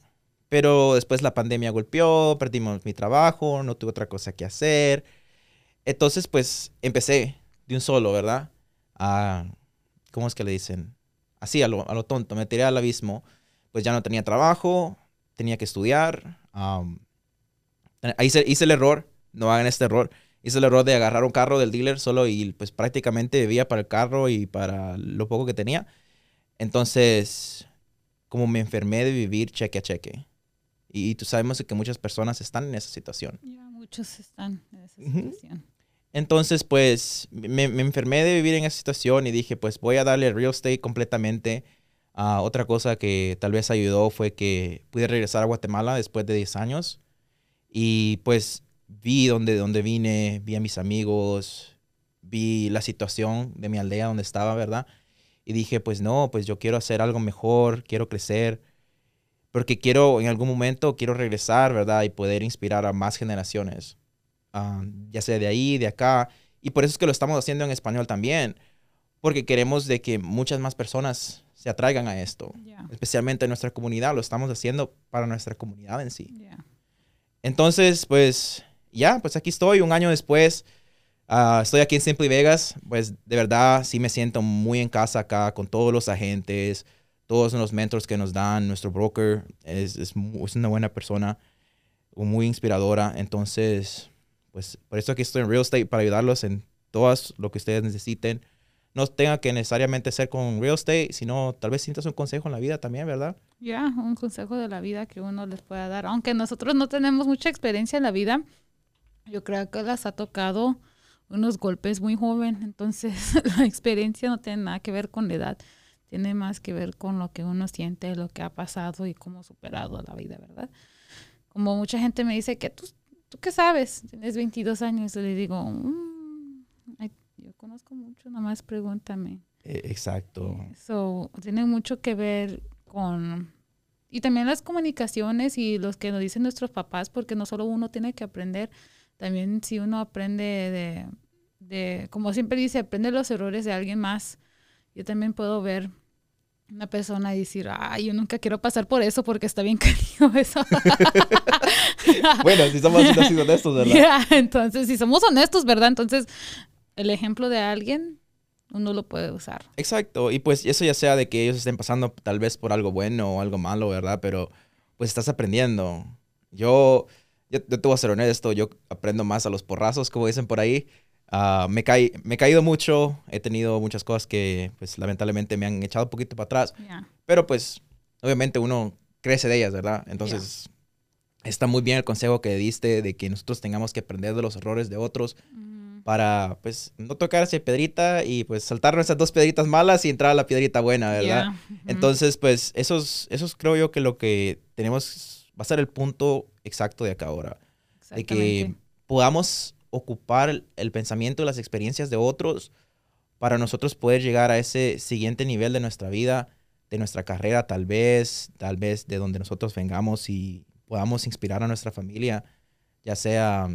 Pero 0.52 0.96
después 0.96 1.22
la 1.22 1.34
pandemia 1.34 1.72
golpeó, 1.72 2.38
perdimos 2.38 2.84
mi 2.86 2.94
trabajo, 2.94 3.64
no 3.64 3.78
tuve 3.78 3.92
otra 3.92 4.10
cosa 4.10 4.34
que 4.34 4.44
hacer. 4.44 5.06
Entonces, 5.86 6.28
pues 6.28 6.74
empecé 6.82 7.38
de 7.68 7.76
un 7.76 7.82
solo, 7.82 8.12
¿verdad? 8.14 8.52
A, 8.96 9.46
¿cómo 10.12 10.28
es 10.28 10.36
que 10.36 10.44
le 10.44 10.52
dicen? 10.52 10.96
Así, 11.40 11.64
a 11.64 11.70
lo, 11.70 11.90
a 11.90 11.94
lo 11.96 12.06
tonto, 12.06 12.36
me 12.36 12.46
tiré 12.48 12.64
al 12.66 12.78
abismo. 12.78 13.24
Pues 13.72 13.86
ya 13.86 13.94
no 13.94 14.04
tenía 14.04 14.24
trabajo, 14.24 14.98
tenía 15.36 15.58
que 15.58 15.66
estudiar. 15.66 16.40
ahí 18.18 18.28
hice, 18.28 18.44
hice 18.48 18.66
el 18.66 18.72
error, 18.72 19.08
no 19.34 19.52
hagan 19.54 19.68
este 19.68 19.86
error. 19.86 20.10
Hice 20.44 20.58
el 20.58 20.64
error 20.66 20.84
de 20.84 20.96
agarrar 20.96 21.24
un 21.24 21.32
carro 21.32 21.60
del 21.60 21.72
dealer 21.72 22.00
solo 22.00 22.28
y 22.28 22.54
pues 22.54 22.72
prácticamente 22.72 23.42
vivía 23.42 23.68
para 23.68 23.82
el 23.82 23.88
carro 23.88 24.30
y 24.30 24.48
para 24.48 24.98
lo 24.98 25.28
poco 25.28 25.46
que 25.46 25.54
tenía. 25.54 25.88
Entonces, 26.60 27.68
como 28.30 28.48
me 28.48 28.60
enfermé 28.62 29.06
de 29.06 29.12
vivir 29.12 29.52
cheque 29.52 29.80
a 29.80 29.82
cheque. 29.84 30.31
Y, 30.94 31.16
tú 31.16 31.26
sabemos 31.26 31.64
que 31.66 31.76
muchas 31.76 31.98
personas 31.98 32.42
están 32.42 32.66
en 32.66 32.76
esa 32.76 32.90
situación. 32.90 33.40
muchos 33.44 34.20
están 34.20 34.62
en 34.72 34.80
esa 34.80 34.96
situación. 34.96 35.64
Entonces, 36.14 36.64
pues, 36.64 37.28
me, 37.32 37.64
enfermé 37.64 38.24
de 38.24 38.36
vivir 38.36 38.56
en 38.56 38.66
esa 38.66 38.78
situación 38.78 39.28
y 39.28 39.32
dije, 39.32 39.56
pues, 39.56 39.80
voy 39.80 39.98
a 39.98 40.04
darle 40.04 40.34
real 40.34 40.52
estate 40.52 40.82
completamente. 40.82 41.64
Uh, 42.14 42.42
otra 42.42 42.66
cosa 42.66 42.98
que 42.98 43.38
tal 43.40 43.54
vez 43.54 43.72
ayudó 43.72 44.10
fue 44.10 44.34
que 44.34 44.86
pude 44.90 45.08
regresar 45.08 45.44
a 45.44 45.46
Guatemala 45.46 45.96
después 45.96 46.26
de 46.26 46.34
10 46.34 46.56
años. 46.58 47.00
Y 47.70 48.18
pues 48.24 48.64
vi 48.88 49.28
donde, 49.28 49.56
donde 49.56 49.82
vine, 49.82 50.42
vi 50.44 50.56
a 50.56 50.60
mis 50.60 50.78
amigos, 50.78 51.78
vi 52.22 52.70
la 52.70 52.82
situación 52.82 53.54
de 53.56 53.70
mi 53.70 53.78
aldea 53.78 54.08
donde 54.08 54.24
estaba, 54.24 54.56
¿verdad? 54.56 54.88
Y 55.46 55.54
dije, 55.54 55.80
pues 55.80 56.02
no, 56.02 56.30
pues 56.32 56.46
yo 56.46 56.60
quiero 56.60 56.78
hacer 56.78 57.02
algo 57.02 57.20
mejor, 57.20 57.84
quiero 57.84 58.10
crecer, 58.10 58.62
porque 59.52 59.78
quiero, 59.80 60.22
en 60.22 60.28
algún 60.28 60.48
momento, 60.48 60.96
quiero 60.96 61.14
regresar, 61.14 61.74
¿verdad? 61.74 62.04
Y 62.04 62.10
poder 62.10 62.42
inspirar 62.44 62.86
a 62.86 62.94
más 62.94 63.18
generaciones, 63.18 63.98
ah, 64.54 64.84
ya 65.12 65.22
sea 65.22 65.40
de 65.40 65.48
ahí, 65.48 65.78
de 65.78 65.88
acá. 65.88 66.30
Y 66.62 66.72
por 66.72 66.84
eso 66.84 66.92
es 66.92 66.98
que 66.98 67.06
lo 67.06 67.12
estamos 67.12 67.38
haciendo 67.38 67.66
en 67.66 67.72
español 67.72 68.08
también, 68.08 68.56
porque 69.20 69.46
queremos 69.46 69.86
de 69.86 70.02
que 70.02 70.18
muchas 70.20 70.60
más 70.60 70.76
personas 70.76 71.44
se 71.54 71.70
atraigan 71.70 72.08
a 72.08 72.20
esto, 72.20 72.54
especialmente 72.92 73.46
en 73.46 73.50
nuestra 73.50 73.72
comunidad, 73.72 74.16
lo 74.16 74.22
estamos 74.22 74.50
haciendo 74.50 74.96
para 75.10 75.28
nuestra 75.28 75.54
comunidad 75.54 76.02
en 76.02 76.10
sí. 76.10 76.48
Entonces, 77.44 78.06
pues 78.06 78.64
ya, 78.92 79.20
pues 79.20 79.36
aquí 79.36 79.50
estoy 79.50 79.82
un 79.82 79.92
año 79.92 80.10
después. 80.10 80.66
Ah, 81.28 81.62
estoy 81.64 81.82
aquí 81.82 81.96
en 81.96 82.02
Simply 82.02 82.28
Vegas. 82.28 82.76
Pues 82.88 83.14
de 83.26 83.36
verdad 83.36 83.84
sí 83.84 84.00
me 84.00 84.10
siento 84.10 84.42
muy 84.42 84.80
en 84.80 84.90
casa 84.90 85.20
acá 85.20 85.54
con 85.54 85.68
todos 85.68 85.94
los 85.94 86.10
agentes, 86.10 86.86
todos 87.32 87.54
los 87.54 87.72
mentors 87.72 88.08
que 88.08 88.18
nos 88.18 88.34
dan. 88.34 88.68
Nuestro 88.68 88.92
broker 88.92 89.46
es, 89.64 89.96
es, 89.96 90.14
es 90.16 90.56
una 90.58 90.68
buena 90.68 90.90
persona, 90.90 91.38
muy 92.14 92.46
inspiradora. 92.46 93.14
Entonces, 93.16 94.12
pues 94.52 94.78
por 94.90 95.00
eso 95.00 95.14
aquí 95.14 95.22
estoy 95.22 95.44
en 95.44 95.50
Real 95.50 95.62
Estate 95.62 95.86
para 95.86 96.02
ayudarlos 96.02 96.44
en 96.44 96.66
todo 96.92 97.14
lo 97.38 97.50
que 97.50 97.58
ustedes 97.58 97.84
necesiten 97.84 98.42
no 98.94 99.08
tenga 99.08 99.38
que 99.38 99.54
necesariamente 99.54 100.12
ser 100.12 100.30
con 100.30 100.60
real 100.62 100.76
estate, 100.76 101.10
sino 101.12 101.56
tal 101.58 101.72
vez 101.72 101.82
sientas 101.82 102.06
un 102.06 102.12
consejo 102.12 102.48
en 102.48 102.52
la 102.52 102.60
vida 102.60 102.78
también, 102.78 103.08
¿verdad? 103.08 103.38
Ya, 103.60 103.86
un 103.86 104.16
consejo 104.16 104.58
de 104.58 104.68
la 104.68 104.82
vida 104.82 105.06
que 105.06 105.22
uno 105.22 105.46
les 105.46 105.62
pueda 105.62 105.88
dar. 105.88 106.06
Aunque 106.06 106.34
nosotros 106.34 106.76
no 106.76 106.88
tenemos 106.88 107.28
mucha 107.28 107.48
experiencia 107.48 107.98
en 107.98 108.04
la 108.04 108.12
vida, 108.12 108.42
yo 109.26 109.44
creo 109.44 109.70
que 109.70 109.84
las 109.84 110.06
ha 110.06 110.12
tocado 110.12 110.78
unos 111.30 111.58
golpes 111.58 112.02
muy 112.02 112.18
joven, 112.18 112.60
entonces 112.64 113.42
la 113.58 113.66
experiencia 113.66 114.28
no 114.28 114.40
tiene 114.40 114.64
nada 114.64 114.80
que 114.82 114.92
ver 114.92 115.10
con 115.10 115.30
la 115.30 115.36
edad, 115.36 115.58
tiene 116.12 116.34
más 116.34 116.60
que 116.60 116.74
ver 116.74 116.98
con 116.98 117.20
lo 117.20 117.32
que 117.32 117.46
uno 117.46 117.70
siente, 117.70 118.18
lo 118.18 118.28
que 118.28 118.42
ha 118.42 118.54
pasado 118.54 119.06
y 119.08 119.14
cómo 119.14 119.40
ha 119.40 119.44
superado 119.44 120.02
la 120.06 120.14
vida, 120.14 120.38
¿verdad? 120.38 120.70
Como 121.48 121.78
mucha 121.78 122.00
gente 122.00 122.26
me 122.26 122.34
dice 122.34 122.58
que 122.58 122.70
tú, 122.70 122.86
tú 123.30 123.38
qué 123.38 123.50
sabes, 123.54 124.04
tienes 124.10 124.36
22 124.36 124.82
años, 124.82 125.16
y 125.16 125.20
le 125.22 125.36
digo, 125.36 125.64
mm, 125.64 126.66
yo 127.38 127.54
conozco 127.54 127.96
mucho, 127.96 128.30
nomás 128.30 128.62
pregúntame. 128.62 129.40
E, 129.64 129.84
exacto. 129.86 130.58
Eso 130.74 131.32
tiene 131.42 131.66
mucho 131.66 132.02
que 132.02 132.14
ver 132.14 132.62
con... 132.84 133.54
Y 134.10 134.20
también 134.20 134.48
las 134.48 134.62
comunicaciones 134.62 135.58
y 135.58 135.78
los 135.78 135.96
que 135.96 136.12
nos 136.12 136.20
dicen 136.20 136.44
nuestros 136.44 136.72
papás, 136.72 137.10
porque 137.10 137.36
no 137.38 137.46
solo 137.46 137.64
uno 137.64 137.90
tiene 137.90 138.12
que 138.12 138.26
aprender, 138.26 138.70
también 139.16 139.64
si 139.64 139.80
uno 139.80 140.02
aprende 140.02 140.44
de, 140.44 141.08
de 141.60 142.10
como 142.10 142.34
siempre 142.34 142.60
dice, 142.60 142.80
aprende 142.80 143.12
los 143.12 143.32
errores 143.32 143.64
de 143.64 143.72
alguien 143.72 143.98
más. 143.98 144.40
Yo 144.94 145.06
también 145.06 145.32
puedo 145.32 145.62
ver 145.62 145.90
una 146.74 146.88
persona 146.88 147.36
y 147.36 147.40
decir, 147.40 147.68
ay, 147.70 148.06
yo 148.06 148.14
nunca 148.14 148.40
quiero 148.40 148.62
pasar 148.62 148.88
por 148.88 149.02
eso 149.02 149.24
porque 149.24 149.46
está 149.46 149.62
bien 149.62 149.78
cariño 149.78 150.40
eso. 150.40 150.66
bueno, 152.44 152.68
si 152.72 152.80
somos 152.80 153.04
así 153.04 153.38
honestos, 153.38 153.76
¿verdad? 153.76 154.22
entonces, 154.30 154.88
si 154.88 154.98
somos 154.98 155.22
honestos, 155.24 155.66
¿verdad? 155.66 155.90
Entonces, 155.90 156.28
el 156.96 157.10
ejemplo 157.10 157.50
de 157.50 157.60
alguien, 157.60 158.20
uno 158.72 158.94
lo 158.94 159.04
puede 159.04 159.32
usar. 159.32 159.66
Exacto, 159.76 160.32
y 160.32 160.40
pues 160.40 160.66
eso 160.66 160.86
ya 160.86 160.94
sea 160.94 161.16
de 161.16 161.28
que 161.28 161.44
ellos 161.44 161.58
estén 161.58 161.76
pasando 161.76 162.14
tal 162.24 162.40
vez 162.40 162.58
por 162.58 162.72
algo 162.72 162.92
bueno 162.92 163.36
o 163.36 163.42
algo 163.42 163.58
malo, 163.58 163.90
¿verdad? 163.90 164.20
Pero 164.22 164.50
pues 164.96 165.10
estás 165.10 165.28
aprendiendo. 165.28 166.06
Yo, 166.52 167.08
yo, 167.50 167.62
te 167.62 167.78
voy 167.78 167.94
a 167.94 167.98
ser 167.98 168.12
honesto, 168.12 168.54
yo 168.54 168.70
aprendo 168.90 169.26
más 169.26 169.46
a 169.46 169.50
los 169.50 169.64
porrazos, 169.64 170.10
como 170.10 170.28
dicen 170.28 170.48
por 170.48 170.60
ahí. 170.62 170.88
Uh, 171.32 171.70
me, 171.70 171.84
caí, 171.84 172.12
me 172.24 172.36
he 172.36 172.38
caído 172.38 172.62
mucho, 172.62 173.18
he 173.30 173.40
tenido 173.40 173.80
muchas 173.80 174.04
cosas 174.04 174.28
que 174.28 174.72
pues 174.80 174.98
lamentablemente 174.98 175.56
me 175.56 175.66
han 175.66 175.82
echado 175.82 176.06
un 176.06 176.10
poquito 176.10 176.36
para 176.36 176.46
atrás, 176.46 176.74
pero 177.26 177.48
pues 177.48 177.82
obviamente 178.22 178.60
uno 178.60 178.94
crece 179.22 179.48
de 179.48 179.58
ellas, 179.58 179.72
¿verdad? 179.72 180.04
Entonces 180.08 180.70
está 181.44 181.68
muy 181.68 181.82
bien 181.82 181.98
el 181.98 182.04
consejo 182.04 182.42
que 182.42 182.56
diste 182.58 183.02
de 183.02 183.16
que 183.16 183.30
nosotros 183.30 183.62
tengamos 183.62 183.94
que 183.94 184.02
aprender 184.02 184.36
de 184.36 184.42
los 184.42 184.58
errores 184.58 184.90
de 184.90 184.98
otros 184.98 185.38
para 186.04 186.58
pues 186.62 186.94
no 186.98 187.16
tocar 187.16 187.44
esa 187.44 187.60
piedrita 187.60 188.24
y 188.24 188.44
pues 188.44 188.64
saltar 188.64 188.98
esas 189.00 189.18
dos 189.18 189.32
piedritas 189.32 189.68
malas 189.68 190.04
y 190.04 190.10
entrar 190.10 190.32
a 190.32 190.34
la 190.34 190.48
piedrita 190.48 190.82
buena, 190.82 191.12
¿verdad? 191.12 191.54
Entonces, 191.88 192.38
pues 192.38 192.72
eso 192.76 192.98
es, 192.98 193.56
creo 193.58 193.78
yo 193.78 193.92
que 193.92 194.02
lo 194.02 194.18
que 194.18 194.60
tenemos 194.76 195.48
va 195.52 195.62
a 195.62 195.66
ser 195.66 195.80
el 195.80 195.88
punto 195.88 196.48
exacto 196.64 197.04
de 197.06 197.12
acá 197.12 197.28
ahora. 197.28 197.58
De 198.10 198.26
que 198.26 198.76
podamos 199.08 199.76
ocupar 199.92 200.50
el, 200.76 200.92
pensamiento 200.92 201.44
y 201.44 201.46
las 201.46 201.58
experiencias 201.58 202.10
de 202.10 202.18
otros 202.18 202.72
para 203.38 203.58
nosotros 203.58 203.96
poder 203.96 204.22
llegar 204.22 204.50
a 204.50 204.58
ese 204.58 204.98
siguiente 205.00 205.46
nivel 205.46 205.74
de 205.74 205.80
nuestra 205.80 206.10
vida, 206.10 206.50
de 206.90 206.98
nuestra 206.98 207.24
carrera 207.24 207.68
tal 207.68 207.86
vez, 207.86 208.52
tal 208.58 208.78
vez 208.78 209.08
de 209.08 209.18
donde 209.18 209.40
nosotros 209.40 209.76
vengamos 209.76 210.30
y 210.30 210.66
podamos 210.86 211.26
inspirar 211.26 211.62
a 211.64 211.68
nuestra 211.68 211.92
familia, 211.92 212.44
ya 213.04 213.16
sea 213.16 213.70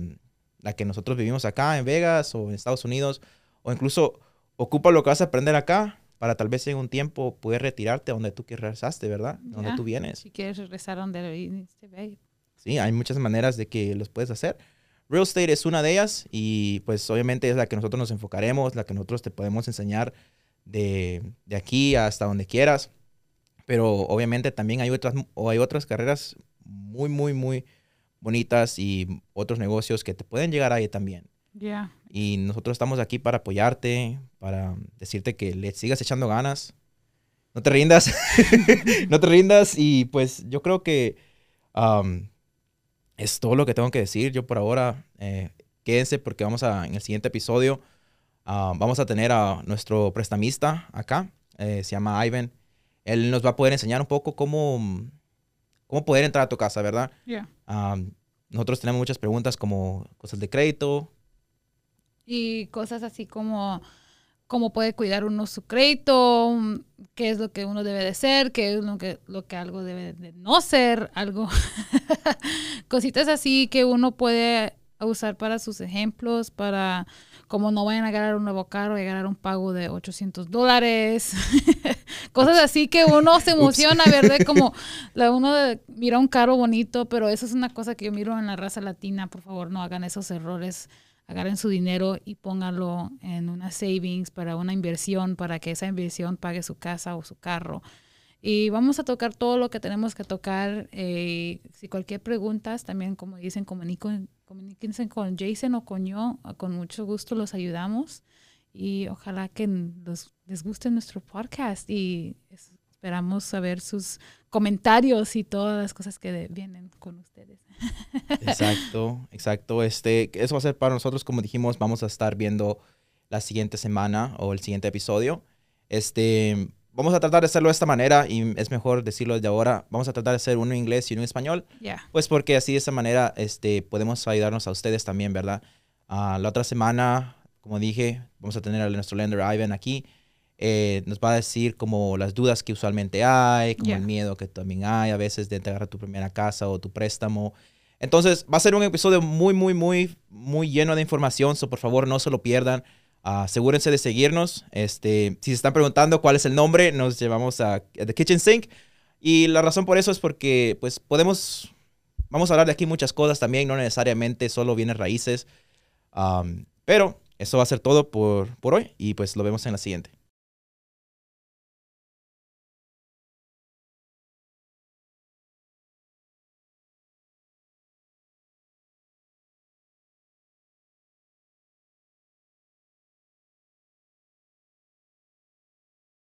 la 0.60 0.72
que 0.72 0.84
nosotros 0.84 1.16
vivimos 1.16 1.44
acá 1.44 1.78
en 1.78 1.84
Vegas 1.84 2.34
o 2.34 2.48
en 2.48 2.54
Estados 2.54 2.84
Unidos, 2.84 3.20
o 3.62 3.72
incluso 3.72 4.20
ocupa 4.56 4.90
lo 4.90 5.02
que 5.02 5.10
vas 5.10 5.20
a 5.20 5.24
aprender 5.24 5.54
acá 5.54 6.00
para 6.18 6.34
tal 6.34 6.48
vez 6.48 6.66
en 6.66 6.76
un 6.76 6.88
tiempo 6.88 7.36
poder 7.36 7.62
retirarte 7.62 8.10
a 8.10 8.14
donde 8.14 8.32
tú 8.32 8.44
regresaste, 8.48 9.08
¿verdad? 9.08 9.38
donde 9.42 9.74
tú 9.76 9.84
vienes. 9.84 10.20
Si 10.20 10.30
quieres 10.30 10.56
regresar 10.58 10.98
a 10.98 11.02
donde 11.02 11.30
viniste, 11.30 12.18
Sí, 12.54 12.78
hay 12.78 12.90
muchas 12.90 13.18
maneras 13.18 13.56
de 13.56 13.68
que 13.68 13.94
los 13.94 14.08
puedes 14.08 14.30
hacer. 14.30 14.56
Real 15.08 15.22
estate 15.22 15.52
es 15.52 15.66
una 15.66 15.82
de 15.82 15.92
ellas 15.92 16.26
y 16.30 16.80
pues 16.80 17.08
obviamente 17.10 17.48
es 17.48 17.56
la 17.56 17.66
que 17.66 17.76
nosotros 17.76 17.98
nos 17.98 18.10
enfocaremos, 18.10 18.74
la 18.74 18.84
que 18.84 18.94
nosotros 18.94 19.22
te 19.22 19.30
podemos 19.30 19.68
enseñar 19.68 20.12
de, 20.64 21.22
de 21.44 21.56
aquí 21.56 21.94
hasta 21.94 22.24
donde 22.24 22.46
quieras. 22.46 22.90
Pero 23.66 23.92
obviamente 23.92 24.50
también 24.52 24.80
hay 24.80 24.90
otras, 24.90 25.14
o 25.34 25.50
hay 25.50 25.58
otras 25.58 25.86
carreras 25.86 26.36
muy, 26.64 27.08
muy, 27.08 27.34
muy 27.34 27.64
bonitas 28.20 28.78
y 28.78 29.22
otros 29.32 29.58
negocios 29.58 30.02
que 30.02 30.14
te 30.14 30.24
pueden 30.24 30.50
llegar 30.50 30.72
ahí 30.72 30.88
también. 30.88 31.28
Ya. 31.52 31.92
Y 32.08 32.36
nosotros 32.38 32.74
estamos 32.74 32.98
aquí 32.98 33.18
para 33.18 33.38
apoyarte, 33.38 34.18
para 34.38 34.76
decirte 34.98 35.36
que 35.36 35.54
le 35.54 35.72
sigas 35.72 36.00
echando 36.00 36.28
ganas. 36.28 36.74
No 37.54 37.62
te 37.62 37.70
rindas. 37.70 38.14
no 39.08 39.18
te 39.20 39.26
rindas. 39.26 39.74
Y 39.78 40.06
pues 40.06 40.44
yo 40.48 40.62
creo 40.62 40.82
que 40.82 41.16
um, 41.74 42.28
es 43.16 43.40
todo 43.40 43.54
lo 43.54 43.66
que 43.66 43.74
tengo 43.74 43.90
que 43.90 44.00
decir. 44.00 44.32
Yo 44.32 44.46
por 44.46 44.58
ahora, 44.58 45.04
eh, 45.18 45.50
quédense 45.84 46.18
porque 46.18 46.44
vamos 46.44 46.62
a, 46.62 46.86
en 46.86 46.94
el 46.94 47.02
siguiente 47.02 47.28
episodio, 47.28 47.80
uh, 48.46 48.76
vamos 48.76 48.98
a 48.98 49.06
tener 49.06 49.32
a 49.32 49.62
nuestro 49.66 50.12
prestamista 50.12 50.88
acá. 50.92 51.30
Eh, 51.58 51.82
se 51.84 51.92
llama 51.92 52.24
Ivan. 52.26 52.50
Él 53.04 53.30
nos 53.30 53.44
va 53.44 53.50
a 53.50 53.56
poder 53.56 53.72
enseñar 53.72 54.00
un 54.00 54.06
poco 54.06 54.34
cómo 54.34 54.80
cómo 55.86 56.04
poder 56.04 56.24
entrar 56.24 56.44
a 56.44 56.48
tu 56.48 56.56
casa, 56.56 56.82
¿verdad? 56.82 57.10
nosotros 58.48 58.80
tenemos 58.80 58.98
muchas 58.98 59.18
preguntas 59.18 59.56
como 59.56 60.08
cosas 60.18 60.40
de 60.40 60.48
crédito. 60.48 61.10
Y 62.24 62.66
cosas 62.68 63.02
así 63.02 63.26
como 63.26 63.82
cómo 64.46 64.72
puede 64.72 64.94
cuidar 64.94 65.24
uno 65.24 65.46
su 65.46 65.62
crédito, 65.62 66.56
qué 67.14 67.30
es 67.30 67.38
lo 67.38 67.50
que 67.52 67.64
uno 67.64 67.82
debe 67.84 68.04
de 68.04 68.14
ser, 68.14 68.52
qué 68.52 68.74
es 68.74 68.84
lo 68.84 68.98
que, 68.98 69.18
lo 69.26 69.46
que 69.46 69.56
algo 69.56 69.82
debe 69.82 70.12
de 70.12 70.32
no 70.32 70.60
ser, 70.60 71.10
algo. 71.14 71.48
Cositas 72.88 73.28
así 73.28 73.68
que 73.68 73.84
uno 73.84 74.12
puede 74.12 74.74
usar 75.00 75.36
para 75.36 75.58
sus 75.58 75.80
ejemplos, 75.80 76.50
para 76.50 77.06
como 77.48 77.70
no 77.70 77.84
vayan 77.84 78.04
a 78.04 78.10
ganar 78.10 78.34
un 78.34 78.44
nuevo 78.44 78.64
carro 78.64 78.98
y 78.98 79.04
ganar 79.04 79.26
un 79.26 79.36
pago 79.36 79.72
de 79.72 79.88
800 79.88 80.50
dólares. 80.50 81.32
Cosas 82.32 82.58
así 82.58 82.88
que 82.88 83.04
uno 83.04 83.38
se 83.40 83.52
emociona, 83.52 84.04
¿verdad? 84.10 84.38
Como 84.44 84.72
la 85.14 85.30
uno 85.30 85.52
mira 85.88 86.18
un 86.18 86.28
carro 86.28 86.56
bonito, 86.56 87.08
pero 87.08 87.28
eso 87.28 87.46
es 87.46 87.52
una 87.52 87.68
cosa 87.68 87.94
que 87.94 88.06
yo 88.06 88.12
miro 88.12 88.38
en 88.38 88.46
la 88.46 88.56
raza 88.56 88.80
latina. 88.80 89.28
Por 89.28 89.42
favor, 89.42 89.70
no 89.70 89.82
hagan 89.82 90.02
esos 90.02 90.30
errores. 90.30 90.88
Agarren 91.28 91.56
su 91.56 91.68
dinero 91.68 92.18
y 92.24 92.36
pónganlo 92.36 93.10
en 93.20 93.48
una 93.48 93.70
savings 93.70 94.30
para 94.30 94.56
una 94.56 94.72
inversión, 94.72 95.36
para 95.36 95.58
que 95.58 95.72
esa 95.72 95.86
inversión 95.86 96.36
pague 96.36 96.62
su 96.62 96.76
casa 96.78 97.16
o 97.16 97.22
su 97.22 97.36
carro. 97.36 97.82
Y 98.40 98.70
vamos 98.70 99.00
a 99.00 99.04
tocar 99.04 99.34
todo 99.34 99.58
lo 99.58 99.70
que 99.70 99.80
tenemos 99.80 100.14
que 100.14 100.22
tocar. 100.22 100.88
Eh, 100.92 101.60
si 101.72 101.88
cualquier 101.88 102.22
pregunta, 102.22 102.78
también 102.78 103.16
como 103.16 103.38
dicen, 103.38 103.64
comuníquense 103.64 105.08
con 105.08 105.36
Jason 105.36 105.74
o 105.74 105.84
con 105.84 106.06
yo. 106.06 106.38
Con 106.56 106.72
mucho 106.76 107.04
gusto 107.04 107.34
los 107.34 107.54
ayudamos. 107.54 108.22
Y 108.72 109.08
ojalá 109.08 109.48
que 109.48 109.66
les 110.46 110.62
guste 110.62 110.90
nuestro 110.90 111.20
podcast 111.20 111.90
y 111.90 112.36
esperamos 112.90 113.42
saber 113.42 113.80
sus 113.80 114.20
comentarios 114.48 115.34
y 115.34 115.42
todas 115.42 115.82
las 115.82 115.92
cosas 115.92 116.18
que 116.18 116.46
vienen 116.50 116.90
con 116.98 117.18
ustedes. 117.18 117.65
Exacto, 118.40 119.26
exacto. 119.30 119.82
Este, 119.82 120.30
eso 120.34 120.54
va 120.54 120.58
a 120.58 120.62
ser 120.62 120.76
para 120.76 120.94
nosotros, 120.94 121.24
como 121.24 121.42
dijimos, 121.42 121.78
vamos 121.78 122.02
a 122.02 122.06
estar 122.06 122.36
viendo 122.36 122.78
la 123.28 123.40
siguiente 123.40 123.76
semana 123.76 124.34
o 124.38 124.52
el 124.52 124.60
siguiente 124.60 124.88
episodio. 124.88 125.42
Este, 125.88 126.68
vamos 126.92 127.14
a 127.14 127.20
tratar 127.20 127.42
de 127.42 127.46
hacerlo 127.46 127.68
de 127.68 127.72
esta 127.72 127.86
manera 127.86 128.26
y 128.28 128.54
es 128.56 128.70
mejor 128.70 129.04
decirlo 129.04 129.34
desde 129.34 129.48
ahora. 129.48 129.86
Vamos 129.90 130.08
a 130.08 130.12
tratar 130.12 130.32
de 130.32 130.36
hacer 130.36 130.58
uno 130.58 130.72
en 130.72 130.78
inglés 130.78 131.10
y 131.10 131.14
uno 131.14 131.20
en 131.20 131.24
español. 131.24 131.64
Pues 132.12 132.28
porque 132.28 132.56
así 132.56 132.72
de 132.72 132.78
esta 132.78 132.92
manera 132.92 133.34
este, 133.36 133.82
podemos 133.82 134.26
ayudarnos 134.26 134.66
a 134.66 134.70
ustedes 134.70 135.04
también, 135.04 135.32
¿verdad? 135.32 135.62
Ah, 136.08 136.38
la 136.40 136.48
otra 136.48 136.64
semana, 136.64 137.36
como 137.60 137.78
dije, 137.78 138.22
vamos 138.38 138.56
a 138.56 138.60
tener 138.60 138.80
a 138.80 138.88
nuestro 138.90 139.16
lender 139.16 139.40
Ivan 139.40 139.72
aquí. 139.72 140.06
Eh, 140.58 141.02
nos 141.04 141.18
va 141.18 141.32
a 141.32 141.34
decir 141.34 141.76
como 141.76 142.16
las 142.16 142.32
dudas 142.32 142.62
que 142.62 142.72
usualmente 142.72 143.24
hay, 143.24 143.74
como 143.74 143.94
el 143.94 144.00
miedo 144.00 144.36
que 144.36 144.48
también 144.48 144.84
hay 144.84 145.10
a 145.10 145.18
veces 145.18 145.50
de 145.50 145.56
entregar 145.56 145.86
tu 145.86 145.98
primera 145.98 146.30
casa 146.30 146.68
o 146.68 146.78
tu 146.78 146.90
préstamo. 146.90 147.52
Entonces 147.98 148.46
va 148.52 148.56
a 148.56 148.60
ser 148.60 148.74
un 148.74 148.82
episodio 148.82 149.20
muy, 149.20 149.54
muy, 149.54 149.74
muy, 149.74 150.16
muy 150.30 150.70
lleno 150.70 150.94
de 150.94 151.02
información, 151.02 151.56
so 151.56 151.68
por 151.68 151.78
favor 151.78 152.08
no 152.08 152.18
se 152.18 152.30
lo 152.30 152.42
pierdan. 152.42 152.84
asegúrense 153.22 153.90
de 153.90 153.98
seguirnos. 153.98 154.64
Este, 154.72 155.36
si 155.40 155.50
se 155.50 155.54
están 155.54 155.72
preguntando 155.72 156.20
cuál 156.22 156.36
es 156.36 156.46
el 156.46 156.54
nombre, 156.54 156.92
nos 156.92 157.18
llevamos 157.18 157.60
a, 157.60 157.80
The 157.94 158.14
Kitchen 158.14 158.40
Sink. 158.40 158.66
Y 159.20 159.48
la 159.48 159.62
razón 159.62 159.86
por 159.86 159.98
eso 159.98 160.10
es 160.10 160.18
porque 160.20 160.76
pues 160.80 161.00
podemos, 161.00 161.74
vamos 162.30 162.50
a 162.50 162.54
hablar 162.54 162.66
de 162.66 162.72
aquí 162.72 162.86
muchas 162.86 163.12
cosas 163.12 163.40
también, 163.40 163.68
no 163.68 163.76
necesariamente 163.76 164.48
solo 164.48 164.74
bienes 164.74 164.96
raíces. 164.96 165.46
pero 166.84 167.20
eso 167.38 167.58
va 167.58 167.64
a 167.64 167.66
ser 167.66 167.80
todo 167.80 168.10
por, 168.10 168.56
por 168.58 168.74
hoy 168.74 168.94
y 168.96 169.14
pues 169.14 169.36
lo 169.36 169.44
vemos 169.44 169.66
en 169.66 169.72
la 169.72 169.78
siguiente. 169.78 170.15